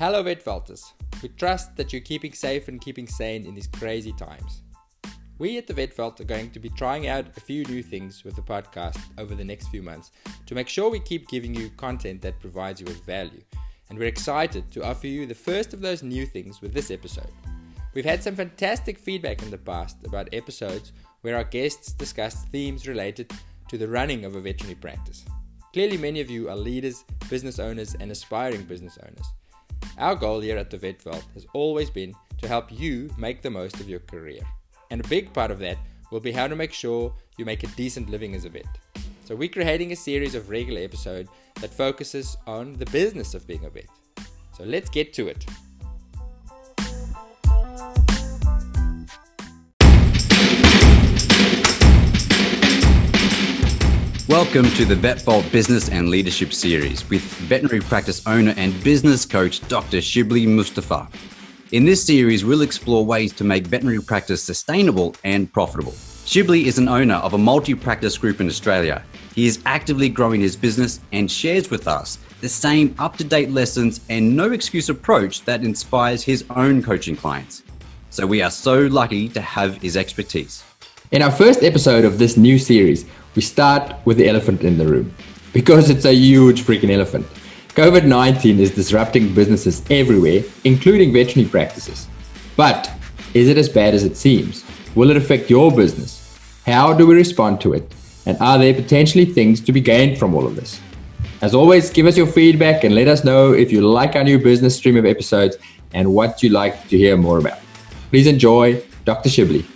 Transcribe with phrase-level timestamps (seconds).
[0.00, 0.94] Hello, Vetvaulters.
[1.22, 4.62] We trust that you're keeping safe and keeping sane in these crazy times.
[5.38, 8.24] We at the Vet Vault are going to be trying out a few new things
[8.24, 10.12] with the podcast over the next few months
[10.46, 13.42] to make sure we keep giving you content that provides you with value.
[13.90, 17.34] And we're excited to offer you the first of those new things with this episode.
[17.92, 22.88] We've had some fantastic feedback in the past about episodes where our guests discussed themes
[22.88, 23.30] related
[23.68, 25.26] to the running of a veterinary practice.
[25.74, 29.26] Clearly, many of you are leaders, business owners, and aspiring business owners.
[30.00, 33.50] Our goal here at the Vet Vault has always been to help you make the
[33.50, 34.40] most of your career.
[34.90, 35.76] And a big part of that
[36.10, 38.64] will be how to make sure you make a decent living as a vet.
[39.26, 41.28] So, we're creating a series of regular episodes
[41.60, 43.90] that focuses on the business of being a vet.
[44.56, 45.44] So, let's get to it.
[54.30, 59.60] Welcome to the VetVault Business and Leadership Series with veterinary practice owner and business coach
[59.66, 60.00] Dr.
[60.00, 61.08] Shibly Mustapha.
[61.72, 65.94] In this series, we'll explore ways to make veterinary practice sustainable and profitable.
[66.26, 69.02] Shibly is an owner of a multi practice group in Australia.
[69.34, 73.50] He is actively growing his business and shares with us the same up to date
[73.50, 77.64] lessons and no excuse approach that inspires his own coaching clients.
[78.10, 80.62] So, we are so lucky to have his expertise.
[81.12, 84.86] In our first episode of this new series, we start with the elephant in the
[84.86, 85.12] room
[85.52, 87.26] because it's a huge freaking elephant.
[87.70, 92.06] COVID 19 is disrupting businesses everywhere, including veterinary practices.
[92.54, 92.88] But
[93.34, 94.64] is it as bad as it seems?
[94.94, 96.38] Will it affect your business?
[96.64, 97.92] How do we respond to it?
[98.26, 100.80] And are there potentially things to be gained from all of this?
[101.42, 104.38] As always, give us your feedback and let us know if you like our new
[104.38, 105.56] business stream of episodes
[105.92, 107.58] and what you'd like to hear more about.
[108.10, 109.28] Please enjoy Dr.
[109.28, 109.66] Shibly.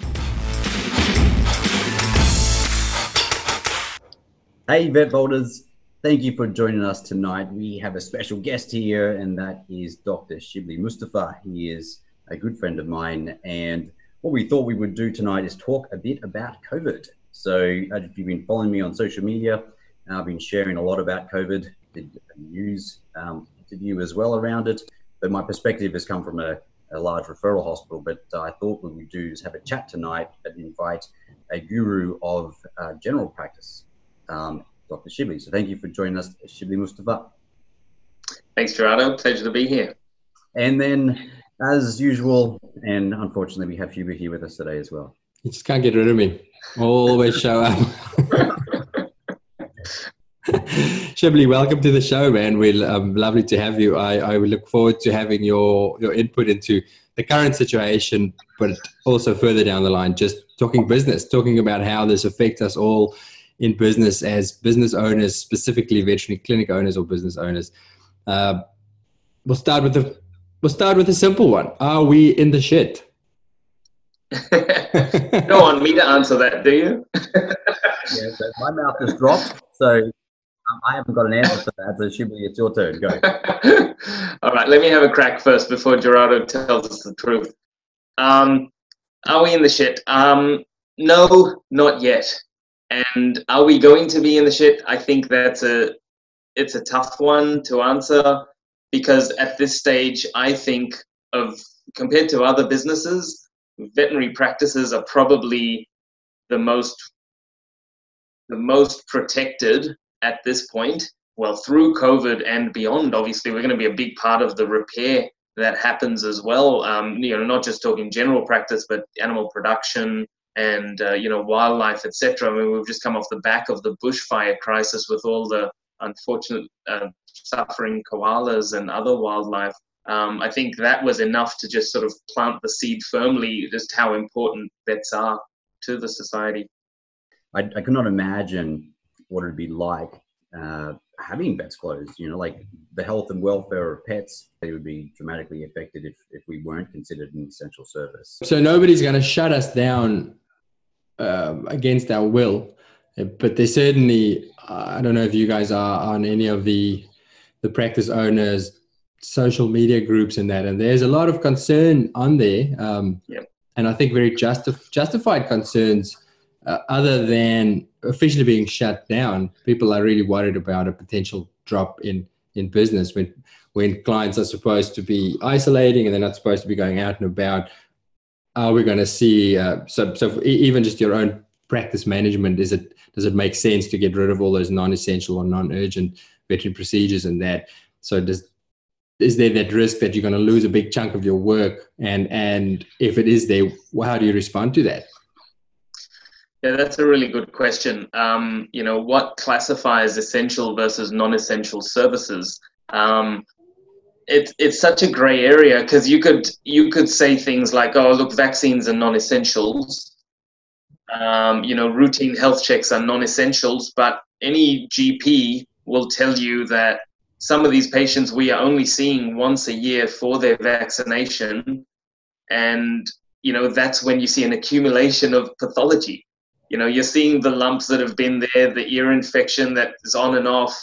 [4.66, 5.64] Hey, vet vaulters.
[6.02, 7.52] Thank you for joining us tonight.
[7.52, 10.40] We have a special guest here, and that is Dr.
[10.40, 11.36] Shibly Mustapha.
[11.44, 13.39] He is a good friend of mine.
[13.44, 17.06] And what we thought we would do tonight is talk a bit about COVID.
[17.30, 19.64] So, if you've been following me on social media,
[20.11, 24.80] I've been sharing a lot about COVID, did news um, interview as well around it.
[25.20, 26.56] But my perspective has come from a,
[26.90, 28.00] a large referral hospital.
[28.00, 31.06] But uh, I thought what we'd do is have a chat tonight and invite
[31.50, 33.84] a guru of uh, general practice
[34.29, 35.11] um, Dr.
[35.11, 35.39] Shibly.
[35.39, 37.27] So thank you for joining us, Shibly Mustapha.
[38.57, 39.17] Thanks, Gerardo.
[39.17, 39.95] Pleasure to be here.
[40.57, 41.30] And then,
[41.61, 45.17] as usual, and unfortunately, we have Hubert here with us today as well.
[45.42, 46.40] You just can't get rid of me.
[46.79, 47.79] Always show up.
[51.17, 52.58] Shibly, welcome to the show, man.
[52.58, 53.96] We're um, lovely to have you.
[53.96, 56.83] I, I look forward to having your, your input into
[57.17, 58.70] the current situation, but
[59.05, 63.14] also further down the line, just talking business, talking about how this affects us all
[63.60, 67.72] in business as business owners, specifically veterinary clinic owners or business owners.
[68.26, 68.62] Uh,
[69.44, 70.18] we'll start with the
[70.60, 71.70] we'll start with a simple one.
[71.80, 73.10] Are we in the shit?
[74.30, 77.06] Don't want me to answer that, do you?
[77.14, 80.10] yeah, so my mouth just dropped, so
[80.70, 81.96] um, I haven't got an answer for that.
[81.98, 83.00] So Shibly, it's your turn.
[83.00, 83.08] Go.
[84.42, 87.54] All right, let me have a crack first before Gerardo tells us the truth.
[88.18, 88.70] Um,
[89.28, 90.00] are we in the shit?
[90.06, 90.64] Um,
[90.98, 92.32] no, not yet.
[93.16, 94.82] And are we going to be in the shit?
[94.86, 95.94] I think that's a
[96.56, 98.44] it's a tough one to answer
[98.92, 100.94] because at this stage, I think
[101.33, 101.60] of
[101.96, 105.88] compared to other businesses, veterinary practices are probably
[106.50, 106.96] the most
[108.48, 111.02] the most protected at this point.
[111.36, 114.66] Well, through COVID and beyond, obviously, we're going to be a big part of the
[114.68, 116.84] repair that happens as well.
[116.84, 121.42] Um, you know, not just talking general practice, but animal production, and uh, you know
[121.42, 122.50] wildlife, etc.
[122.50, 125.70] I mean, we've just come off the back of the bushfire crisis with all the
[126.00, 129.75] unfortunate uh, suffering koalas and other wildlife.
[130.06, 133.94] Um, I think that was enough to just sort of plant the seed firmly, just
[133.94, 135.40] how important vets are
[135.84, 136.69] to the society.
[137.54, 138.92] I, I could not imagine
[139.28, 140.12] what it'd be like
[140.56, 142.18] uh, having vets closed.
[142.18, 146.14] You know, like the health and welfare of pets, they would be dramatically affected if,
[146.30, 148.38] if we weren't considered an essential service.
[148.42, 150.34] So nobody's going to shut us down
[151.19, 152.70] um, against our will.
[153.16, 157.05] But they certainly, I don't know if you guys are on any of the
[157.62, 158.78] the practice owners
[159.22, 162.69] social media groups and that, and there's a lot of concern on there.
[162.78, 163.50] Um, yep.
[163.76, 166.16] And I think very justi- justified concerns,
[166.66, 169.50] uh, other than officially being shut down.
[169.64, 173.34] People are really worried about a potential drop in in business when
[173.72, 177.20] when clients are supposed to be isolating and they're not supposed to be going out
[177.20, 177.69] and about
[178.56, 182.72] are we going to see uh, so so even just your own practice management is
[182.72, 186.18] it does it make sense to get rid of all those non-essential or non-urgent
[186.48, 187.68] veterinary procedures and that
[188.00, 188.44] so does
[189.20, 191.90] is there that risk that you're going to lose a big chunk of your work?
[191.98, 193.70] And and if it is there,
[194.02, 195.04] how do you respond to that?
[196.62, 198.08] Yeah, that's a really good question.
[198.14, 202.58] Um, you know, what classifies essential versus non-essential services?
[202.88, 203.44] Um,
[204.26, 208.12] it's it's such a gray area because you could you could say things like, oh,
[208.12, 210.16] look, vaccines are non-essentials.
[211.12, 217.00] Um, you know, routine health checks are non-essentials, but any GP will tell you that
[217.38, 221.84] some of these patients we are only seeing once a year for their vaccination,
[222.50, 223.06] and
[223.42, 226.26] you know that's when you see an accumulation of pathology.
[226.70, 230.14] You know, you're seeing the lumps that have been there, the ear infection that is
[230.14, 230.74] on and off.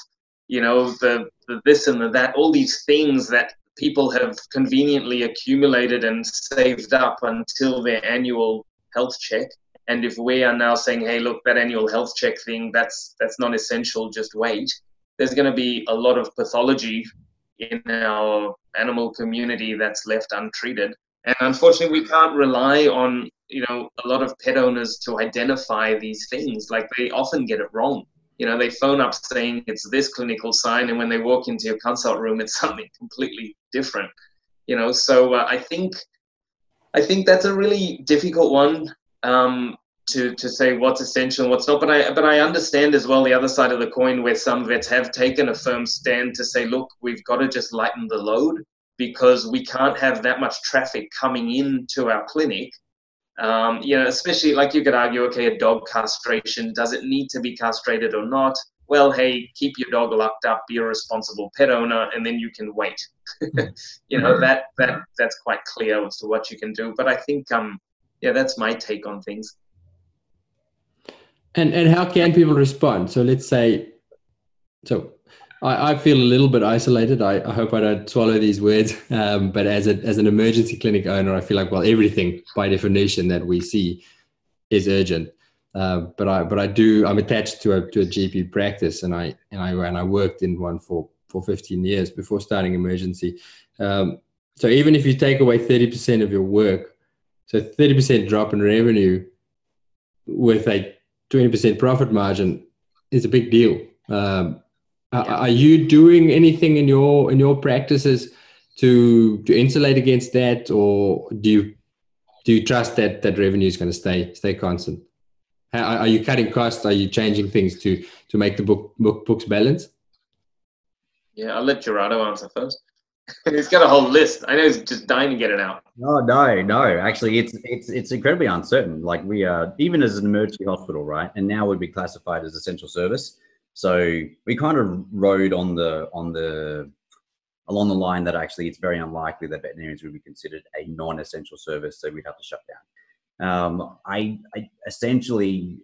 [0.51, 5.24] You know, the, the this and the that, all these things that people have conveniently
[5.24, 9.48] accumulated and saved up until their annual health check.
[9.88, 13.39] And if we are now saying, hey, look, that annual health check thing, that's that's
[13.39, 14.69] not essential, just wait,
[15.18, 17.06] there's going to be a lot of pathology
[17.59, 20.94] in our animal community that's left untreated.
[21.24, 25.98] And unfortunately, we can't rely on you know a lot of pet owners to identify
[25.98, 26.68] these things.
[26.69, 28.03] Like they often get it wrong.
[28.41, 31.65] You know, they phone up saying it's this clinical sign, and when they walk into
[31.67, 34.09] your consult room, it's something completely different.
[34.65, 35.93] You know, so uh, I think
[36.95, 38.91] I think that's a really difficult one
[39.21, 39.77] um,
[40.09, 41.79] to to say what's essential what's not.
[41.79, 44.65] But I but I understand as well the other side of the coin where some
[44.65, 48.17] vets have taken a firm stand to say, look, we've got to just lighten the
[48.17, 48.63] load
[48.97, 52.71] because we can't have that much traffic coming into our clinic.
[53.39, 57.30] Um, you know, especially like you could argue, okay, a dog castration does it need
[57.30, 58.56] to be castrated or not?
[58.88, 62.50] Well, hey, keep your dog locked up, be a responsible pet owner, and then you
[62.51, 63.00] can wait.
[64.10, 66.94] you know that that that's quite clear as to what you can do.
[66.98, 67.80] But I think um,
[68.19, 69.56] yeah, that's my take on things.
[71.56, 73.12] And and how can people respond?
[73.12, 73.94] So let's say,
[74.86, 75.13] so
[75.62, 77.22] I, I feel a little bit isolated.
[77.22, 78.96] I, I hope I don't swallow these words.
[79.12, 82.69] Um, but as a as an emergency clinic owner, I feel like well, everything by
[82.69, 84.04] definition that we see
[84.69, 85.30] is urgent.
[85.75, 89.13] Uh, but I but I do I'm attached to a to a GP practice, and
[89.13, 93.40] I and I and I worked in one for for 15 years before starting emergency.
[93.80, 94.19] Um,
[94.56, 96.96] so even if you take away 30% of your work,
[97.46, 99.25] so 30% drop in revenue
[100.25, 100.96] with a
[101.31, 102.66] 20% profit margin
[103.12, 103.81] is a big deal.
[104.10, 104.62] Um,
[105.13, 105.36] yeah.
[105.36, 108.31] Are you doing anything in your in your practices
[108.78, 111.75] to to insulate against that, or do you
[112.46, 115.02] do you trust that that revenue is going to stay stay constant?
[115.74, 116.86] How, are you cutting costs?
[116.86, 119.88] Are you changing things to to make the book, book books balance?
[121.34, 122.81] Yeah, I'll let Gerardo answer first.
[123.46, 124.44] he's got a whole list.
[124.48, 125.84] I know he's just dying to get it out.
[125.98, 126.98] No, no, no.
[126.98, 129.02] Actually, it's it's it's incredibly uncertain.
[129.02, 131.31] Like we are, even as an emergency hospital, right?
[131.36, 133.38] And now we'd be classified as essential service.
[133.73, 136.91] So we kind of rode on the on the
[137.69, 141.57] along the line that actually it's very unlikely that veterinarians would be considered a non-essential
[141.57, 143.50] service, so we'd have to shut down.
[143.50, 145.83] Um, I, I essentially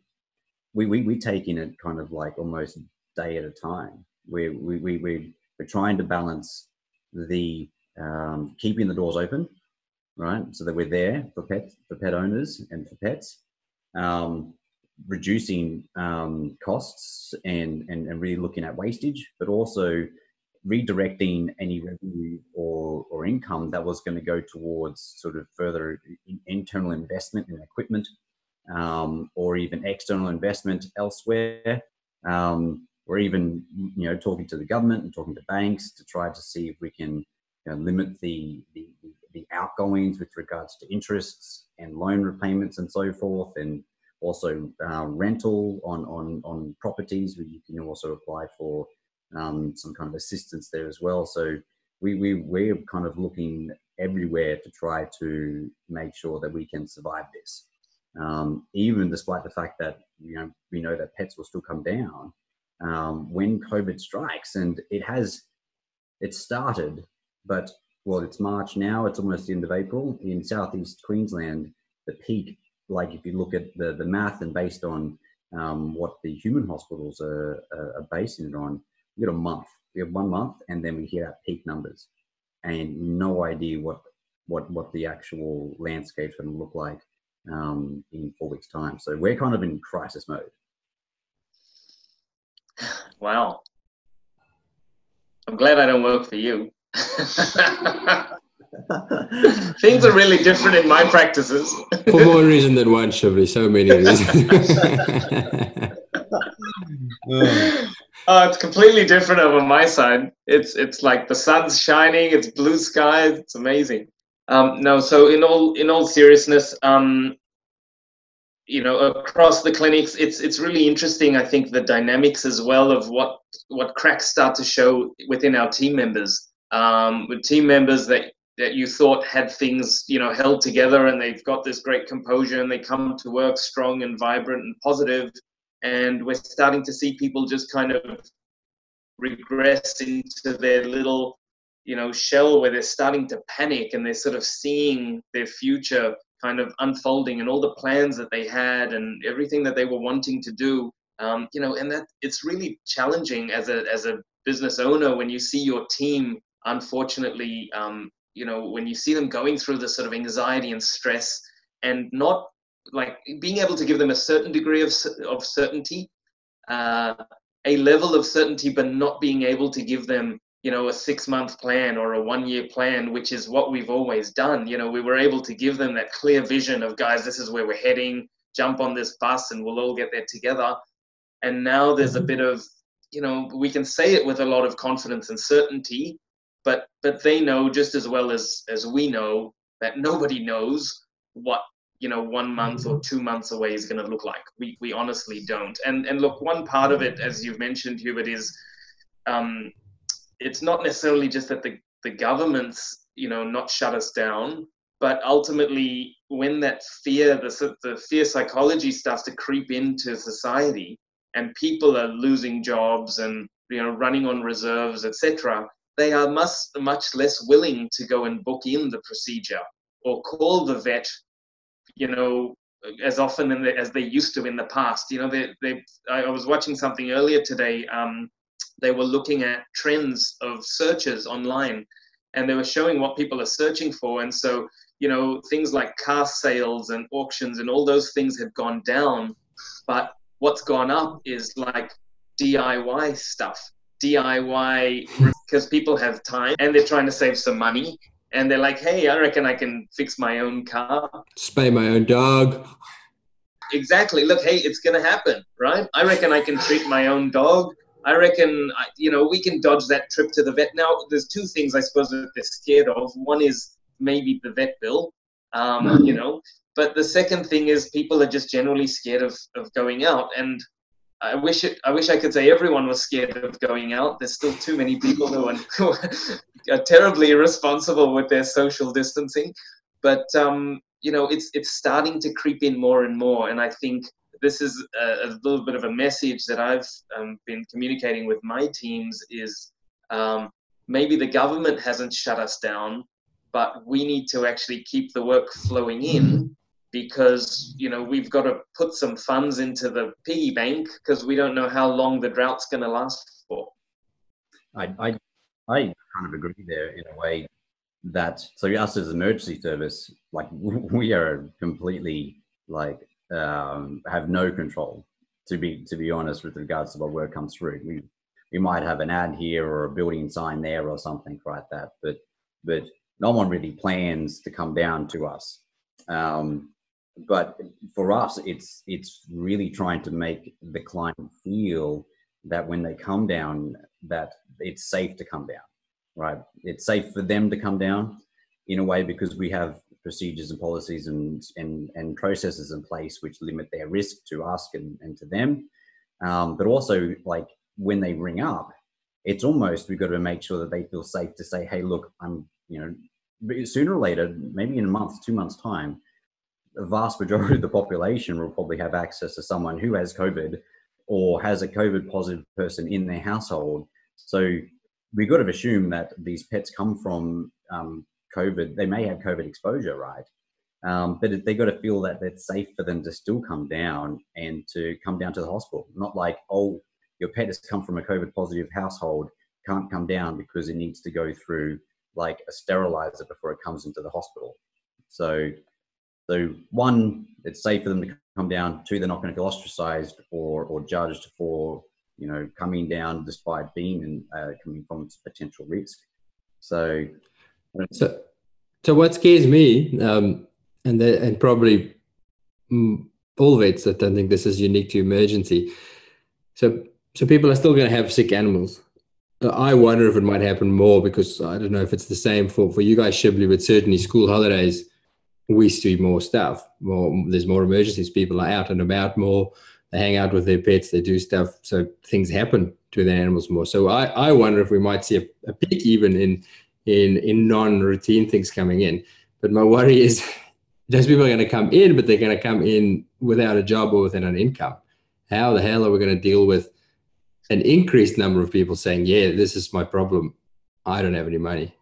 [0.74, 2.78] we, we we take in it kind of like almost
[3.16, 4.06] day at a time.
[4.30, 6.68] We we we we we're trying to balance
[7.14, 7.70] the
[8.00, 9.48] um, keeping the doors open,
[10.18, 13.40] right, so that we're there for pets for pet owners and for pets.
[13.96, 14.54] Um,
[15.08, 20.08] reducing um, costs and, and, and really looking at wastage, but also
[20.66, 26.02] redirecting any revenue or, or income that was going to go towards sort of further
[26.48, 28.08] internal investment in equipment
[28.74, 31.82] um, or even external investment elsewhere.
[32.28, 33.64] Um, or even
[33.96, 36.76] you know talking to the government and talking to banks to try to see if
[36.82, 37.24] we can
[37.66, 38.86] you know, limit the, the,
[39.34, 43.84] the outgoings with regards to interests and loan repayments and so forth and
[44.22, 48.88] also uh, rental on, on, on properties where you can also apply for
[49.36, 51.26] um, some kind of assistance there as well.
[51.26, 51.58] So
[52.02, 56.88] we, we, we're kind of looking everywhere to try to make sure that we can
[56.88, 57.66] survive this.
[58.20, 61.84] Um, even despite the fact that you know we know that pets will still come
[61.84, 62.34] down
[62.82, 65.44] um, when COVID strikes, and it has
[66.20, 67.06] it started,
[67.46, 67.70] but
[68.06, 69.06] well, it's March now.
[69.06, 71.72] It's almost the end of April in southeast Queensland.
[72.08, 72.58] The peak
[72.90, 75.18] like if you look at the, the math and based on
[75.58, 78.82] um, what the human hospitals are, are, basing it on,
[79.16, 79.68] we got a month.
[79.96, 82.08] We have one month, and then we hit our peak numbers,
[82.64, 84.02] and no idea what
[84.48, 87.00] what what the actual landscape's going to look like
[87.52, 89.00] um, in four weeks' time.
[89.00, 90.52] So we're kind of in crisis mode.
[93.20, 93.62] Wow.
[95.48, 96.72] I'm glad I don't work for you.
[99.82, 101.74] Things are really different in my practices.
[102.10, 104.22] For more reason than one, Shibly, so many reasons.
[108.28, 110.32] oh, it's completely different over my side.
[110.48, 114.08] It's it's like the sun's shining, it's blue skies, it's amazing.
[114.50, 117.36] Um, no, so in all in all seriousness, um,
[118.66, 121.36] you know, across the clinics, it's it's really interesting.
[121.36, 125.70] I think the dynamics as well of what what cracks start to show within our
[125.70, 126.50] team members.
[126.72, 131.22] Um, with team members that that you thought had things you know held together and
[131.22, 135.32] they've got this great composure and they come to work strong and vibrant and positive.
[135.84, 138.20] And we're starting to see people just kind of
[139.20, 141.40] regress into their little
[141.86, 146.16] you know shell where they're starting to panic and they're sort of seeing their future
[146.44, 150.00] kind of unfolding and all the plans that they had and everything that they were
[150.00, 150.92] wanting to do.
[151.20, 155.32] Um, you know and that it's really challenging as a as a business owner when
[155.32, 159.96] you see your team unfortunately um, you know when you see them going through this
[159.96, 161.42] sort of anxiety and stress
[161.84, 162.48] and not
[162.94, 164.94] like being able to give them a certain degree of,
[165.28, 166.10] of certainty
[166.68, 167.14] uh,
[167.66, 171.28] a level of certainty but not being able to give them you know a six
[171.28, 174.68] month plan or a one year plan which is what we've always done.
[174.68, 177.50] You know we were able to give them that clear vision of guys this is
[177.52, 178.28] where we're heading.
[178.56, 180.76] Jump on this bus and we'll all get there together.
[181.44, 182.64] And now there's a bit of
[183.12, 186.20] you know we can say it with a lot of confidence and certainty
[186.68, 191.62] but but they know just as well as as we know that nobody knows what
[192.00, 194.44] you know one month or two months away is going to look like.
[194.60, 195.80] We we honestly don't.
[195.86, 198.46] And and look one part of it as you've mentioned hubert is
[199.28, 199.72] um
[200.42, 204.68] it's not necessarily just that the the governments you know not shut us down
[205.00, 211.00] but ultimately when that fear the, the fear psychology starts to creep into society
[211.36, 216.52] and people are losing jobs and you know running on reserves etc they are much,
[216.78, 219.62] much less willing to go and book in the procedure
[220.06, 221.08] or call the vet,
[221.96, 222.56] you know,
[223.04, 225.12] as often the, as they used to in the past.
[225.12, 227.86] You know, they, they, I was watching something earlier today.
[227.88, 228.30] Um,
[228.80, 231.86] they were looking at trends of searches online
[232.36, 234.22] and they were showing what people are searching for.
[234.22, 234.68] And so,
[235.00, 239.36] you know, things like car sales and auctions and all those things have gone down.
[239.88, 241.92] But what's gone up is like
[242.40, 243.60] DIY stuff
[244.04, 247.98] DIY because people have time and they're trying to save some money
[248.34, 251.10] and they're like, hey, I reckon I can fix my own car.
[251.40, 252.68] Spay my own dog.
[253.74, 254.26] Exactly.
[254.26, 255.88] Look, hey, it's going to happen, right?
[255.94, 257.74] I reckon I can treat my own dog.
[258.06, 260.70] I reckon, you know, we can dodge that trip to the vet.
[260.76, 263.12] Now, there's two things I suppose that they're scared of.
[263.16, 265.14] One is maybe the vet bill,
[265.54, 266.42] um, you know,
[266.76, 270.30] but the second thing is people are just generally scared of, of going out.
[270.38, 270.62] And
[271.22, 274.20] I wish it, I wish I could say everyone was scared of going out.
[274.20, 275.94] There's still too many people who are, who
[276.72, 279.54] are terribly irresponsible with their social distancing.
[280.04, 283.50] But um, you know, it's it's starting to creep in more and more.
[283.50, 284.06] And I think
[284.42, 288.38] this is a, a little bit of a message that I've um, been communicating with
[288.44, 289.72] my teams is
[290.12, 290.50] um,
[290.88, 293.04] maybe the government hasn't shut us down,
[293.52, 296.56] but we need to actually keep the work flowing in
[297.04, 301.36] because you know we've got to put some funds into the piggy bank because we
[301.36, 303.70] don't know how long the drought's going to last for.
[304.76, 305.18] I, I
[305.70, 307.48] I kind of agree there in a way
[308.04, 313.00] that so us as emergency service, like we are completely like
[313.32, 315.06] um, have no control
[315.48, 317.82] to be to be honest with regards to what work comes through.
[317.86, 318.04] We
[318.52, 321.90] we might have an ad here or a building sign there or something like that,
[322.02, 322.18] but
[322.64, 322.84] but
[323.20, 325.62] no one really plans to come down to us.
[326.08, 326.70] Um,
[327.28, 327.60] but
[327.96, 332.06] for us, it's it's really trying to make the client feel
[332.46, 333.76] that when they come down,
[334.08, 335.66] that it's safe to come down,
[336.16, 336.40] right?
[336.64, 338.18] It's safe for them to come down
[338.68, 343.20] in a way because we have procedures and policies and and, and processes in place
[343.22, 345.70] which limit their risk to us and, and to them.
[346.26, 347.48] Um, but also, like
[347.78, 348.70] when they ring up,
[349.26, 352.12] it's almost we've got to make sure that they feel safe to say, "Hey, look,
[352.22, 352.94] I'm you know."
[353.66, 356.02] Sooner or later, maybe in a month, two months' time,
[356.78, 360.58] the vast majority of the population will probably have access to someone who has COVID
[361.08, 363.88] or has a COVID positive person in their household.
[364.16, 364.58] So
[365.16, 368.06] we've got to assume that these pets come from um,
[368.36, 368.76] COVID.
[368.76, 370.26] They may have COVID exposure, right?
[370.86, 374.20] Um, but they got to feel that it's safe for them to still come down
[374.36, 375.88] and to come down to the hospital.
[375.96, 376.80] Not like, oh,
[377.20, 379.30] your pet has come from a COVID positive household,
[379.68, 381.80] can't come down because it needs to go through
[382.16, 384.56] like a sterilizer before it comes into the hospital.
[385.10, 385.50] So
[386.30, 388.84] so one, it's safe for them to come down.
[388.88, 391.84] Two, they're not going to feel ostracized or, or judged for,
[392.18, 396.00] you know, coming down despite being in, uh, coming from potential risk.
[396.60, 397.08] So,
[397.92, 398.20] so,
[398.84, 400.48] so what scares me, um,
[400.86, 401.96] and the, and probably
[403.40, 405.72] all vets that don't think this is unique to emergency,
[406.56, 406.84] So
[407.16, 408.82] so people are still going to have sick animals.
[409.44, 412.16] Uh, I wonder if it might happen more because I don't know if it's the
[412.16, 414.86] same for, for you guys, Shibly, but certainly school holidays,
[415.50, 416.68] we see more stuff.
[416.80, 418.10] More, there's more emergencies.
[418.10, 419.52] People are out and about more.
[419.92, 420.92] They hang out with their pets.
[420.92, 421.50] They do stuff.
[421.62, 423.66] So things happen to their animals more.
[423.66, 426.44] So I, I wonder if we might see a, a peak even in
[426.86, 429.04] in in non-routine things coming in.
[429.42, 430.24] But my worry is
[430.90, 433.64] those people are going to come in, but they're going to come in without a
[433.64, 434.76] job or without an income.
[435.30, 436.70] How the hell are we going to deal with
[437.50, 440.34] an increased number of people saying, "Yeah, this is my problem.
[440.86, 441.77] I don't have any money."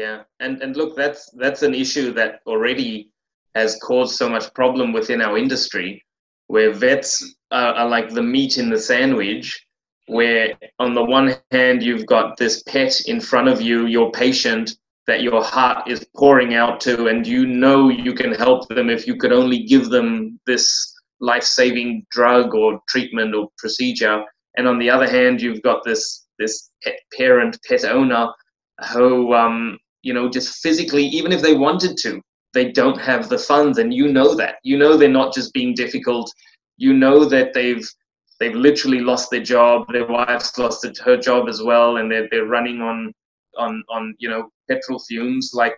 [0.00, 3.10] Yeah, and and look, that's that's an issue that already
[3.54, 6.02] has caused so much problem within our industry,
[6.46, 9.62] where vets are, are like the meat in the sandwich.
[10.06, 14.70] Where on the one hand you've got this pet in front of you, your patient
[15.06, 19.06] that your heart is pouring out to, and you know you can help them if
[19.06, 24.24] you could only give them this life-saving drug or treatment or procedure
[24.56, 28.26] and on the other hand you've got this this pet parent pet owner
[28.94, 32.20] who um, you know just physically even if they wanted to
[32.52, 33.78] they don't have the funds.
[33.78, 34.56] And you know that.
[34.62, 36.30] You know they're not just being difficult.
[36.76, 37.86] You know that they've
[38.38, 39.86] they've literally lost their job.
[39.92, 41.98] Their wife's lost her job as well.
[41.98, 43.12] And they're, they're running on
[43.58, 45.74] on on you know petrol fumes like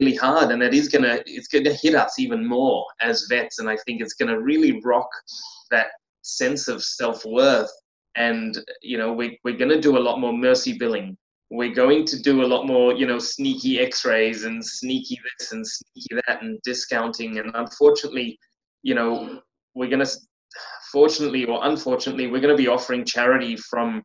[0.00, 0.50] really hard.
[0.50, 3.58] And it is gonna it's gonna hit us even more as vets.
[3.58, 5.08] And i think it's gonna really rock
[5.70, 5.88] that
[6.22, 7.70] sense of self-worth.
[8.16, 11.16] And you know we, we're to do a lot more mercy billing
[11.50, 15.66] we're going to do a lot more you know sneaky x-rays and sneaky this and
[15.66, 17.38] sneaky that and discounting.
[17.38, 18.38] And unfortunately
[18.82, 19.40] you know
[19.74, 20.10] we're going to
[20.92, 24.02] fortunately or unfortunately we're going to be offering charity from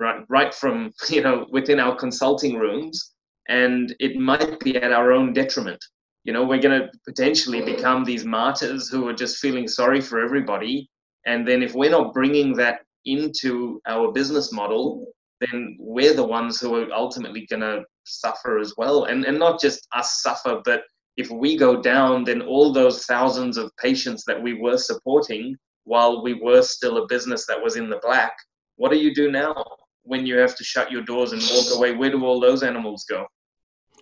[0.00, 3.12] right right from you know within our consulting rooms.
[3.48, 5.84] And it might be at our own detriment.
[6.24, 10.24] You know we're going to potentially become these martyrs who are just feeling sorry for
[10.24, 10.88] everybody.
[11.26, 15.06] And then if we're not bringing that into our business model,
[15.42, 19.04] then we're the ones who are ultimately going to suffer as well.
[19.04, 20.82] And, and not just us suffer, but
[21.16, 26.22] if we go down, then all those thousands of patients that we were supporting while
[26.22, 28.32] we were still a business that was in the black,
[28.76, 29.64] what do you do now
[30.04, 31.94] when you have to shut your doors and walk away?
[31.94, 33.26] Where do all those animals go?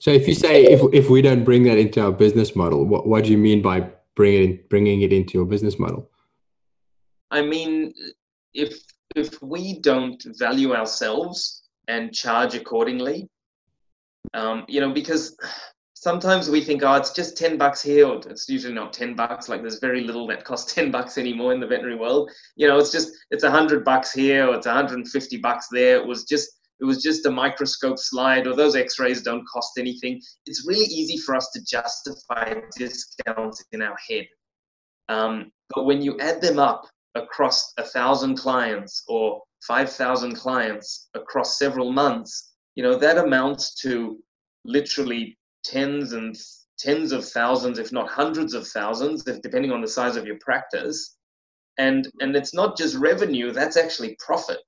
[0.01, 3.07] So if you say if, if we don't bring that into our business model, what,
[3.07, 6.11] what do you mean by bringing bringing it into your business model?
[7.31, 7.93] I mean,
[8.55, 8.83] if
[9.17, 13.29] if we don't value ourselves and charge accordingly,
[14.35, 15.37] um, you know, because
[15.95, 19.49] sometimes we think, oh, it's just 10 bucks here, or it's usually not 10 bucks.
[19.49, 22.31] Like there's very little that costs 10 bucks anymore in the veterinary world.
[22.57, 25.97] You know, it's just, it's 100 bucks here, or it's 150 bucks there.
[25.97, 26.49] It was just,
[26.81, 30.21] it was just a microscope slide, or those x-rays don't cost anything.
[30.47, 34.27] It's really easy for us to justify discounts in our head.
[35.11, 41.59] Um, but when you add them up across a thousand clients or 5,000 clients across
[41.59, 44.19] several months, you know, that amounts to
[44.65, 46.37] literally tens and
[46.79, 50.39] tens of thousands, if not hundreds of thousands, if, depending on the size of your
[50.41, 51.17] practice.
[51.79, 54.59] And, and it's not just revenue, that's actually profit.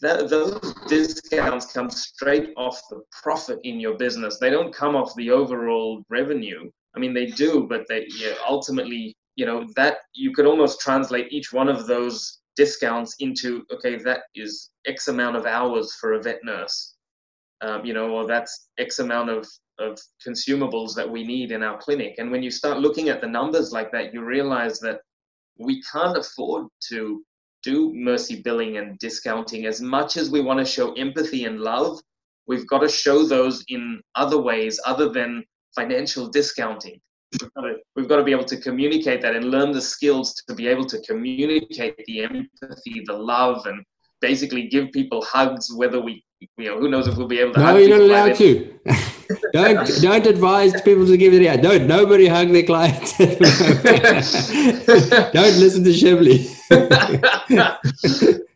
[0.00, 4.38] That, those discounts come straight off the profit in your business.
[4.38, 6.70] They don't come off the overall revenue.
[6.96, 11.32] I mean, they do, but they yeah, ultimately you know that you could almost translate
[11.32, 16.22] each one of those discounts into okay that is x amount of hours for a
[16.22, 16.94] vet nurse.
[17.62, 19.48] Um, you know or that's x amount of
[19.78, 22.16] of consumables that we need in our clinic.
[22.18, 25.00] And when you start looking at the numbers like that you realize that
[25.58, 27.24] we can't afford to
[27.62, 29.64] do mercy billing and discounting.
[29.64, 31.98] As much as we want to show empathy and love
[32.46, 35.42] we've got to show those in other ways other than
[35.74, 37.00] financial discounting
[37.32, 40.34] we've got, to, we've got to be able to communicate that and learn the skills
[40.34, 43.84] to be able to communicate the empathy, the love, and
[44.20, 45.72] basically give people hugs.
[45.74, 47.60] Whether we, you know, who knows if we'll be able to.
[47.60, 48.78] No, you're not allowed to.
[49.52, 51.62] don't don't advise people to give it out.
[51.62, 53.16] Don't nobody hug their clients.
[53.18, 53.34] don't
[55.34, 56.48] listen to Shibly.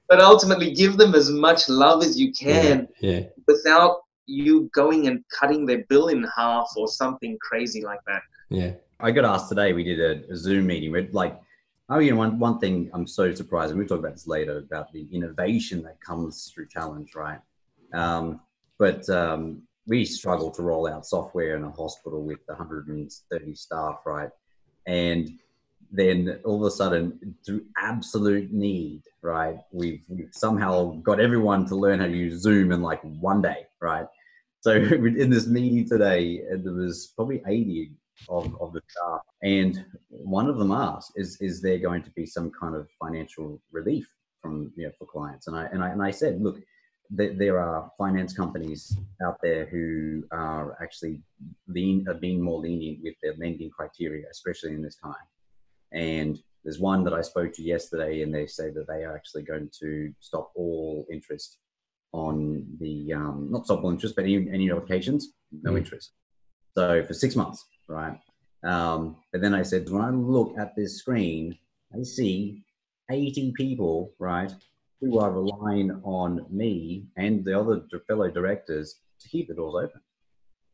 [0.08, 3.26] but ultimately, give them as much love as you can yeah, yeah.
[3.46, 8.22] without you going and cutting their bill in half or something crazy like that.
[8.50, 8.72] Yeah.
[9.00, 11.38] I got asked today, we did a, a Zoom meeting where like,
[11.88, 14.58] oh, you know, one, one thing I'm so surprised, and we'll talk about this later
[14.58, 17.40] about the innovation that comes through challenge, right?
[17.92, 18.40] Um,
[18.78, 24.30] but um, we struggle to roll out software in a hospital with 130 staff, right?
[24.86, 25.38] And
[25.92, 31.76] then all of a sudden, through absolute need, right, we've, we've somehow got everyone to
[31.76, 34.06] learn how to use Zoom in like one day, right?
[34.60, 37.92] So in this meeting today, there was probably 80
[38.28, 39.20] of, of the staff.
[39.42, 43.60] And one of them asked, is, is there going to be some kind of financial
[43.72, 44.06] relief
[44.40, 45.46] from, you know, for clients?
[45.46, 46.60] And I, and I, and I said, look,
[47.16, 51.22] th- there are finance companies out there who are actually
[51.68, 55.14] lean, are being more lenient with their lending criteria, especially in this time.
[55.92, 59.42] And there's one that I spoke to yesterday, and they say that they are actually
[59.42, 61.58] going to stop all interest
[62.12, 65.78] on the um, not stop all interest, but any, any notifications, no mm.
[65.78, 66.12] interest.
[66.76, 68.18] So for six months, right?
[68.64, 71.58] Um, but then I said, when I look at this screen,
[71.94, 72.64] I see
[73.10, 74.52] 80 people, right,
[75.00, 80.00] who are relying on me and the other fellow directors to keep the doors open,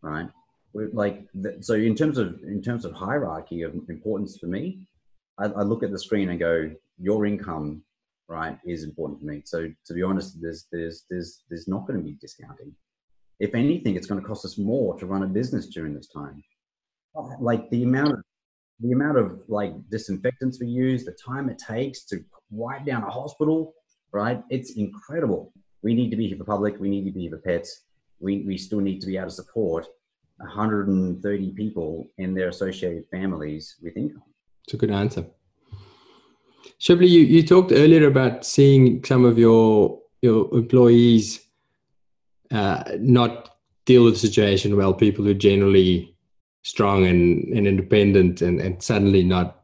[0.03, 0.29] right?
[0.73, 1.27] We're like,
[1.61, 4.81] so in terms of in terms of hierarchy of importance for me,
[5.39, 7.83] I, I look at the screen and go, your income,
[8.29, 9.43] right, is important to me.
[9.45, 12.73] So to be honest, there's there's there's there's not going to be discounting.
[13.41, 16.45] If anything, it's going to cost us more to run a business during this time.
[17.41, 18.21] Like the amount of
[18.81, 23.11] the amount of like disinfectants we use, the time it takes to wipe down a
[23.11, 23.75] hospital,
[24.13, 24.43] right?
[24.49, 25.53] It's incredible.
[25.83, 26.81] We need to be here for public.
[26.81, 27.83] We need to be here for pets.
[28.21, 29.87] We, we still need to be able to support
[30.39, 34.23] 130 people and their associated families with income.
[34.65, 35.27] It's a good answer.
[36.79, 41.41] Shibly, you, you talked earlier about seeing some of your your employees
[42.51, 46.15] uh, not deal with the situation well, people who generally
[46.63, 49.61] strong and, and independent and, and suddenly not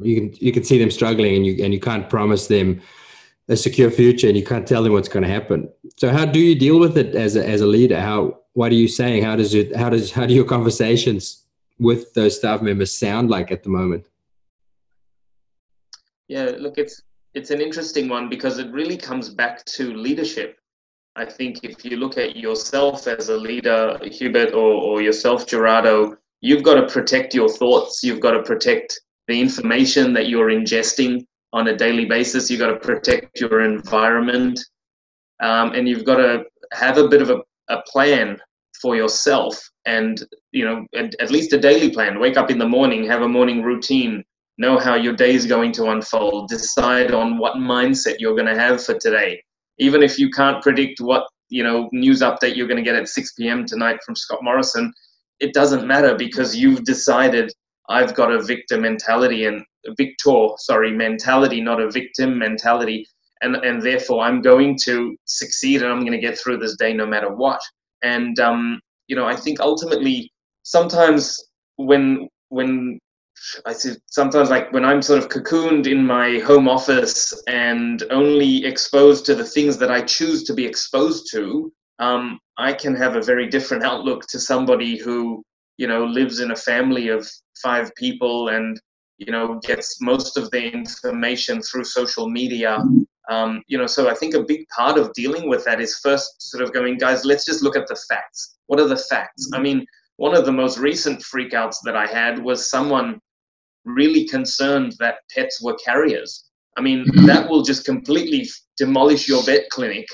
[0.00, 2.80] you can you can see them struggling and you and you can't promise them
[3.48, 5.68] a secure future and you can't tell them what's going to happen.
[5.96, 8.00] So how do you deal with it as a, as a leader?
[8.00, 9.24] How what are you saying?
[9.24, 11.44] How does it how does how do your conversations
[11.78, 14.06] with those staff members sound like at the moment?
[16.28, 17.02] Yeah, look, it's
[17.34, 20.57] it's an interesting one because it really comes back to leadership.
[21.18, 26.16] I think if you look at yourself as a leader, Hubert, or, or yourself, Gerardo,
[26.42, 28.04] you've got to protect your thoughts.
[28.04, 32.48] You've got to protect the information that you're ingesting on a daily basis.
[32.48, 34.60] You've got to protect your environment.
[35.40, 38.38] Um, and you've got to have a bit of a, a plan
[38.80, 42.20] for yourself and, you know, at, at least a daily plan.
[42.20, 44.22] Wake up in the morning, have a morning routine,
[44.56, 48.60] know how your day is going to unfold, decide on what mindset you're going to
[48.60, 49.42] have for today.
[49.78, 53.08] Even if you can't predict what you know news update you're going to get at
[53.08, 53.64] 6 p.m.
[53.64, 54.92] tonight from Scott Morrison,
[55.40, 57.52] it doesn't matter because you've decided
[57.88, 59.64] I've got a victim mentality and
[59.96, 63.06] victor, sorry, mentality, not a victim mentality,
[63.40, 66.92] and and therefore I'm going to succeed and I'm going to get through this day
[66.92, 67.60] no matter what.
[68.02, 70.30] And um, you know, I think ultimately
[70.62, 71.42] sometimes
[71.76, 72.98] when when
[73.64, 78.64] I see sometimes like when I'm sort of cocooned in my home office and only
[78.64, 83.16] exposed to the things that I choose to be exposed to, um, I can have
[83.16, 85.42] a very different outlook to somebody who,
[85.76, 87.28] you know, lives in a family of
[87.62, 88.80] five people and,
[89.18, 92.82] you know, gets most of their information through social media.
[93.30, 96.40] Um, you know, so I think a big part of dealing with that is first
[96.50, 98.56] sort of going, guys, let's just look at the facts.
[98.66, 99.50] What are the facts?
[99.52, 99.84] I mean,
[100.16, 103.20] one of the most recent freakouts that I had was someone
[103.88, 106.44] really concerned that pets were carriers.
[106.76, 107.26] I mean, mm-hmm.
[107.26, 110.06] that will just completely demolish your vet clinic.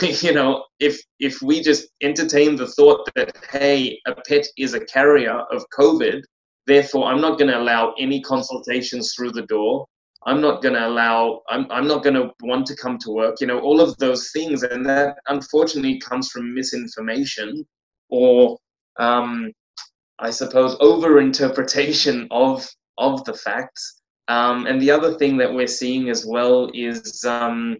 [0.02, 4.84] you know, if if we just entertain the thought that hey, a pet is a
[4.86, 6.22] carrier of COVID,
[6.66, 9.86] therefore I'm not going to allow any consultations through the door.
[10.24, 11.42] I'm not going to allow.
[11.48, 13.36] I'm I'm not going to want to come to work.
[13.40, 17.64] You know, all of those things, and that unfortunately comes from misinformation
[18.08, 18.58] or
[18.98, 19.52] um,
[20.18, 24.00] I suppose, overinterpretation of of the facts.
[24.28, 27.76] Um, and the other thing that we're seeing as well is um,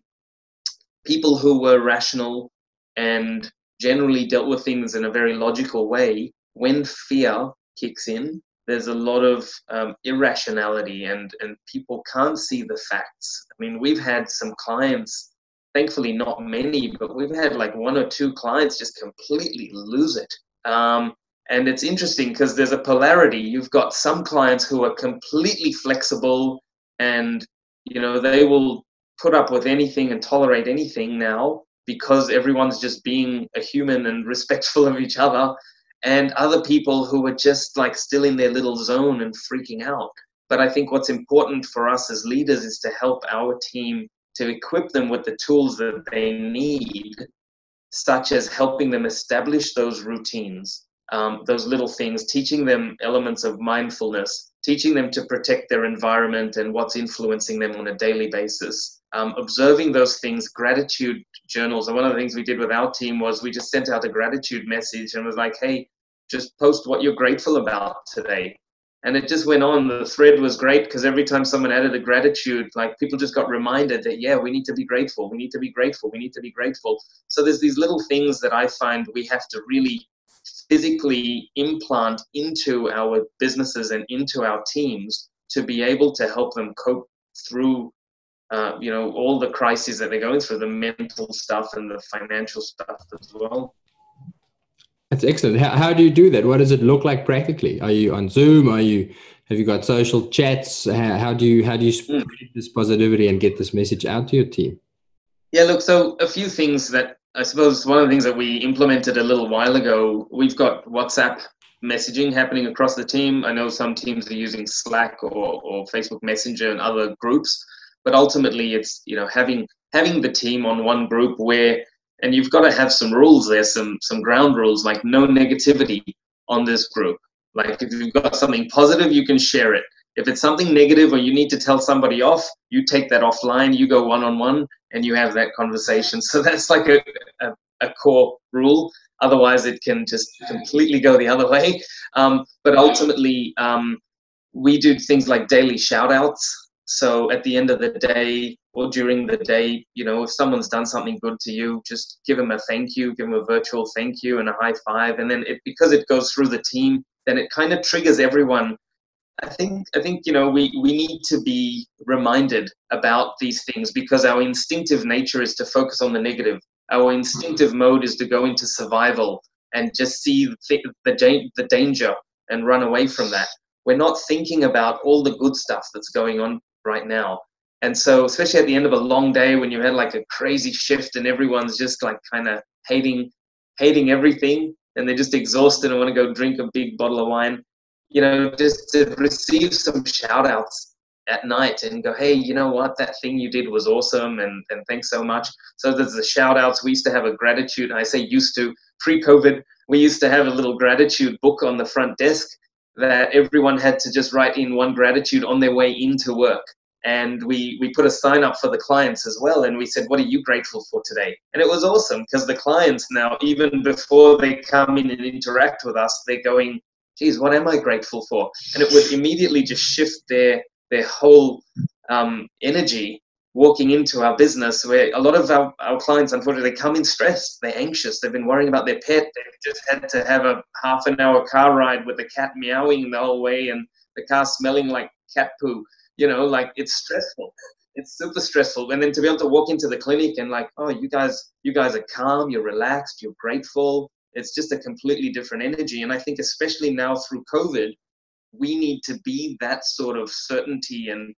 [1.05, 2.53] people who were rational
[2.97, 6.33] and generally dealt with things in a very logical way.
[6.55, 12.63] When fear kicks in, there's a lot of um, irrationality, and and people can't see
[12.63, 13.47] the facts.
[13.53, 15.33] I mean, we've had some clients.
[15.75, 20.33] Thankfully, not many, but we've had like one or two clients just completely lose it.
[20.65, 21.13] Um,
[21.49, 23.39] and it's interesting because there's a polarity.
[23.39, 26.61] You've got some clients who are completely flexible
[26.99, 27.47] and,
[27.85, 28.85] you know, they will
[29.21, 34.27] put up with anything and tolerate anything now because everyone's just being a human and
[34.35, 35.55] respectful of each other.
[36.03, 40.11] And other people who are just like still in their little zone and freaking out.
[40.49, 44.49] But I think what's important for us as leaders is to help our team to
[44.49, 47.15] equip them with the tools that they need,
[47.91, 53.61] such as helping them establish those routines um, those little things, teaching them elements of
[53.61, 59.03] mindfulness, teaching them to protect their environment and what's influencing them on a daily basis,
[59.13, 61.89] um, observing those things, gratitude journals.
[61.89, 64.05] And one of the things we did with our team was we just sent out
[64.05, 65.89] a gratitude message and was like, hey,
[66.29, 68.59] just post what you're grateful about today.
[69.05, 69.87] And it just went on.
[69.87, 73.49] The thread was great because every time someone added a gratitude, like people just got
[73.49, 75.31] reminded that, yeah, we need to be grateful.
[75.31, 76.11] We need to be grateful.
[76.11, 77.01] We need to be grateful.
[77.29, 80.09] So there's these little things that I find we have to really
[80.69, 86.75] physically implant into our businesses and into our teams to be able to help them
[86.75, 87.09] cope
[87.49, 87.93] through
[88.51, 92.01] uh, you know all the crises that they're going through the mental stuff and the
[92.13, 93.75] financial stuff as well.
[95.11, 95.59] That's excellent.
[95.59, 96.45] How, how do you do that?
[96.45, 97.81] What does it look like practically?
[97.81, 98.69] Are you on zoom?
[98.69, 99.15] Are you
[99.49, 100.85] have you got social chats?
[100.85, 102.53] How, how do you how do you spread mm.
[102.55, 104.79] this positivity and get this message out to your team?
[105.53, 108.57] Yeah look so a few things that i suppose one of the things that we
[108.57, 111.41] implemented a little while ago we've got whatsapp
[111.85, 113.45] messaging happening across the team.
[113.45, 117.65] I know some teams are using slack or, or facebook messenger and other groups
[118.05, 121.85] but ultimately it's you know having having the team on one group where
[122.23, 126.03] and you've got to have some rules there some some ground rules like no negativity
[126.49, 127.19] on this group.
[127.55, 129.85] Like if you've got something positive you can share it
[130.17, 133.77] if it's something negative or you need to tell somebody off you take that offline
[133.77, 137.01] you go one on one and you have that conversation so that's like a,
[137.41, 141.81] a, a, core rule otherwise it can just completely go the other way
[142.15, 143.99] um, but ultimately um,
[144.53, 148.91] we do things like daily shout outs so at the end of the day or
[148.91, 152.51] during the day, you know, if someone's done something good to you, just give them
[152.51, 155.19] a thank you, give them a virtual thank you and a high five.
[155.19, 158.77] And then it, because it goes through the team, then it kind of triggers everyone.
[159.43, 163.93] I think I think you know we, we need to be reminded about these things
[163.93, 166.59] because our instinctive nature is to focus on the negative.
[166.91, 169.43] Our instinctive mode is to go into survival
[169.75, 172.15] and just see the, the, the danger
[172.49, 173.49] and run away from that.
[173.85, 177.41] We're not thinking about all the good stuff that's going on right now.
[177.83, 180.25] And so, especially at the end of a long day when you had like a
[180.31, 183.31] crazy shift and everyone's just like kind of hating,
[183.79, 187.29] hating everything, and they're just exhausted and want to go drink a big bottle of
[187.29, 187.63] wine,
[188.17, 190.95] you know, just to receive some shout outs
[191.29, 194.65] at night and go, hey, you know what, that thing you did was awesome and,
[194.71, 195.47] and thanks so much.
[195.77, 196.83] So there's the shout outs.
[196.83, 200.31] We used to have a gratitude, I say used to, pre COVID, we used to
[200.31, 202.49] have a little gratitude book on the front desk
[202.97, 206.65] that everyone had to just write in one gratitude on their way into work
[207.05, 210.07] and we we put a sign up for the clients as well and we said
[210.09, 213.83] what are you grateful for today and it was awesome because the clients now even
[213.83, 216.81] before they come in and interact with us they're going
[217.19, 218.51] geez what am i grateful for?
[218.75, 221.63] And it would immediately just shift their their whole
[222.09, 223.23] um, energy
[223.55, 227.59] walking into our business where a lot of our, our clients unfortunately come in stressed
[227.63, 231.07] they're anxious they've been worrying about their pet they've just had to have a half
[231.07, 234.89] an hour car ride with the cat meowing the whole way and the car smelling
[234.89, 235.83] like cat poo
[236.17, 237.53] you know like it's stressful.
[237.99, 238.91] It's super stressful.
[238.91, 241.53] And then to be able to walk into the clinic and like oh you guys
[241.63, 246.03] you guys are calm you're relaxed you're grateful it's just a completely different energy.
[246.03, 247.91] And i think especially now through covid
[248.53, 251.35] we need to be that sort of certainty and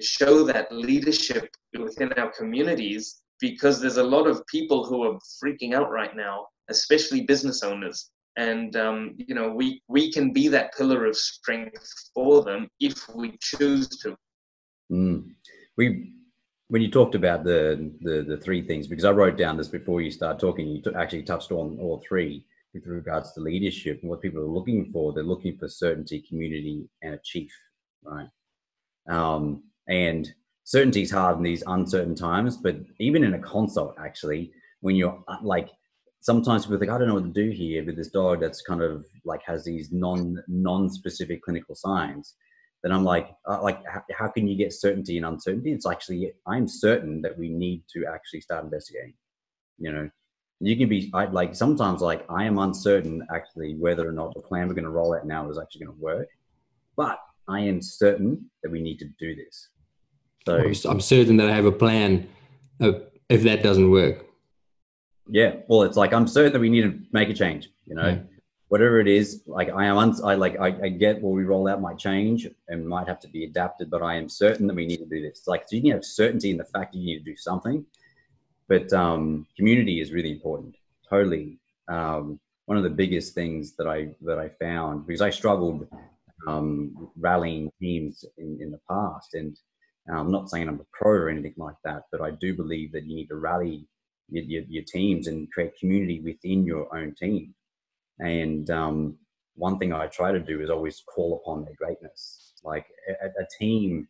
[0.00, 5.74] show that leadership within our communities because there's a lot of people who are freaking
[5.74, 8.10] out right now especially business owners.
[8.36, 12.96] And um, you know we we can be that pillar of strength for them if
[13.14, 14.16] we choose to.
[14.90, 15.34] Mm.
[15.76, 16.12] we
[16.72, 20.00] when you talked about the, the the three things because i wrote down this before
[20.00, 24.08] you start talking you t- actually touched on all three with regards to leadership and
[24.08, 27.52] what people are looking for they're looking for certainty community and a chief
[28.02, 28.28] right
[29.10, 30.32] um, and
[30.64, 35.22] certainty is hard in these uncertain times but even in a consult actually when you're
[35.28, 35.68] uh, like
[36.22, 38.80] sometimes people think, I don't know what to do here with this dog that's kind
[38.80, 42.34] of like has these non non specific clinical signs.
[42.82, 45.72] Then I'm like, uh, like how, how, can you get certainty and uncertainty?
[45.72, 49.14] It's actually I'm certain that we need to actually start investigating.
[49.78, 50.10] You know,
[50.60, 54.40] you can be I, like sometimes like I am uncertain actually whether or not the
[54.40, 56.28] plan we're going to roll out now is actually going to work,
[56.96, 57.18] but
[57.48, 59.68] I am certain that we need to do this.
[60.46, 62.28] So I'm certain that I have a plan.
[62.80, 64.26] if that doesn't work,
[65.28, 67.68] yeah, well, it's like I'm certain that we need to make a change.
[67.86, 68.26] You know, mm.
[68.72, 71.68] Whatever it is, like I am, un- I like I, I get what we roll
[71.68, 74.86] out might change and might have to be adapted, but I am certain that we
[74.86, 75.42] need to do this.
[75.46, 77.84] Like so you can have certainty in the fact that you need to do something,
[78.68, 80.74] but um, community is really important.
[81.06, 81.58] Totally,
[81.88, 85.86] um, one of the biggest things that I that I found because I struggled
[86.48, 89.54] um, rallying teams in, in the past, and
[90.10, 93.04] I'm not saying I'm a pro or anything like that, but I do believe that
[93.04, 93.86] you need to rally
[94.30, 97.54] your, your, your teams and create community within your own team.
[98.22, 99.18] And um,
[99.54, 102.54] one thing I try to do is always call upon their greatness.
[102.64, 104.08] Like a, a team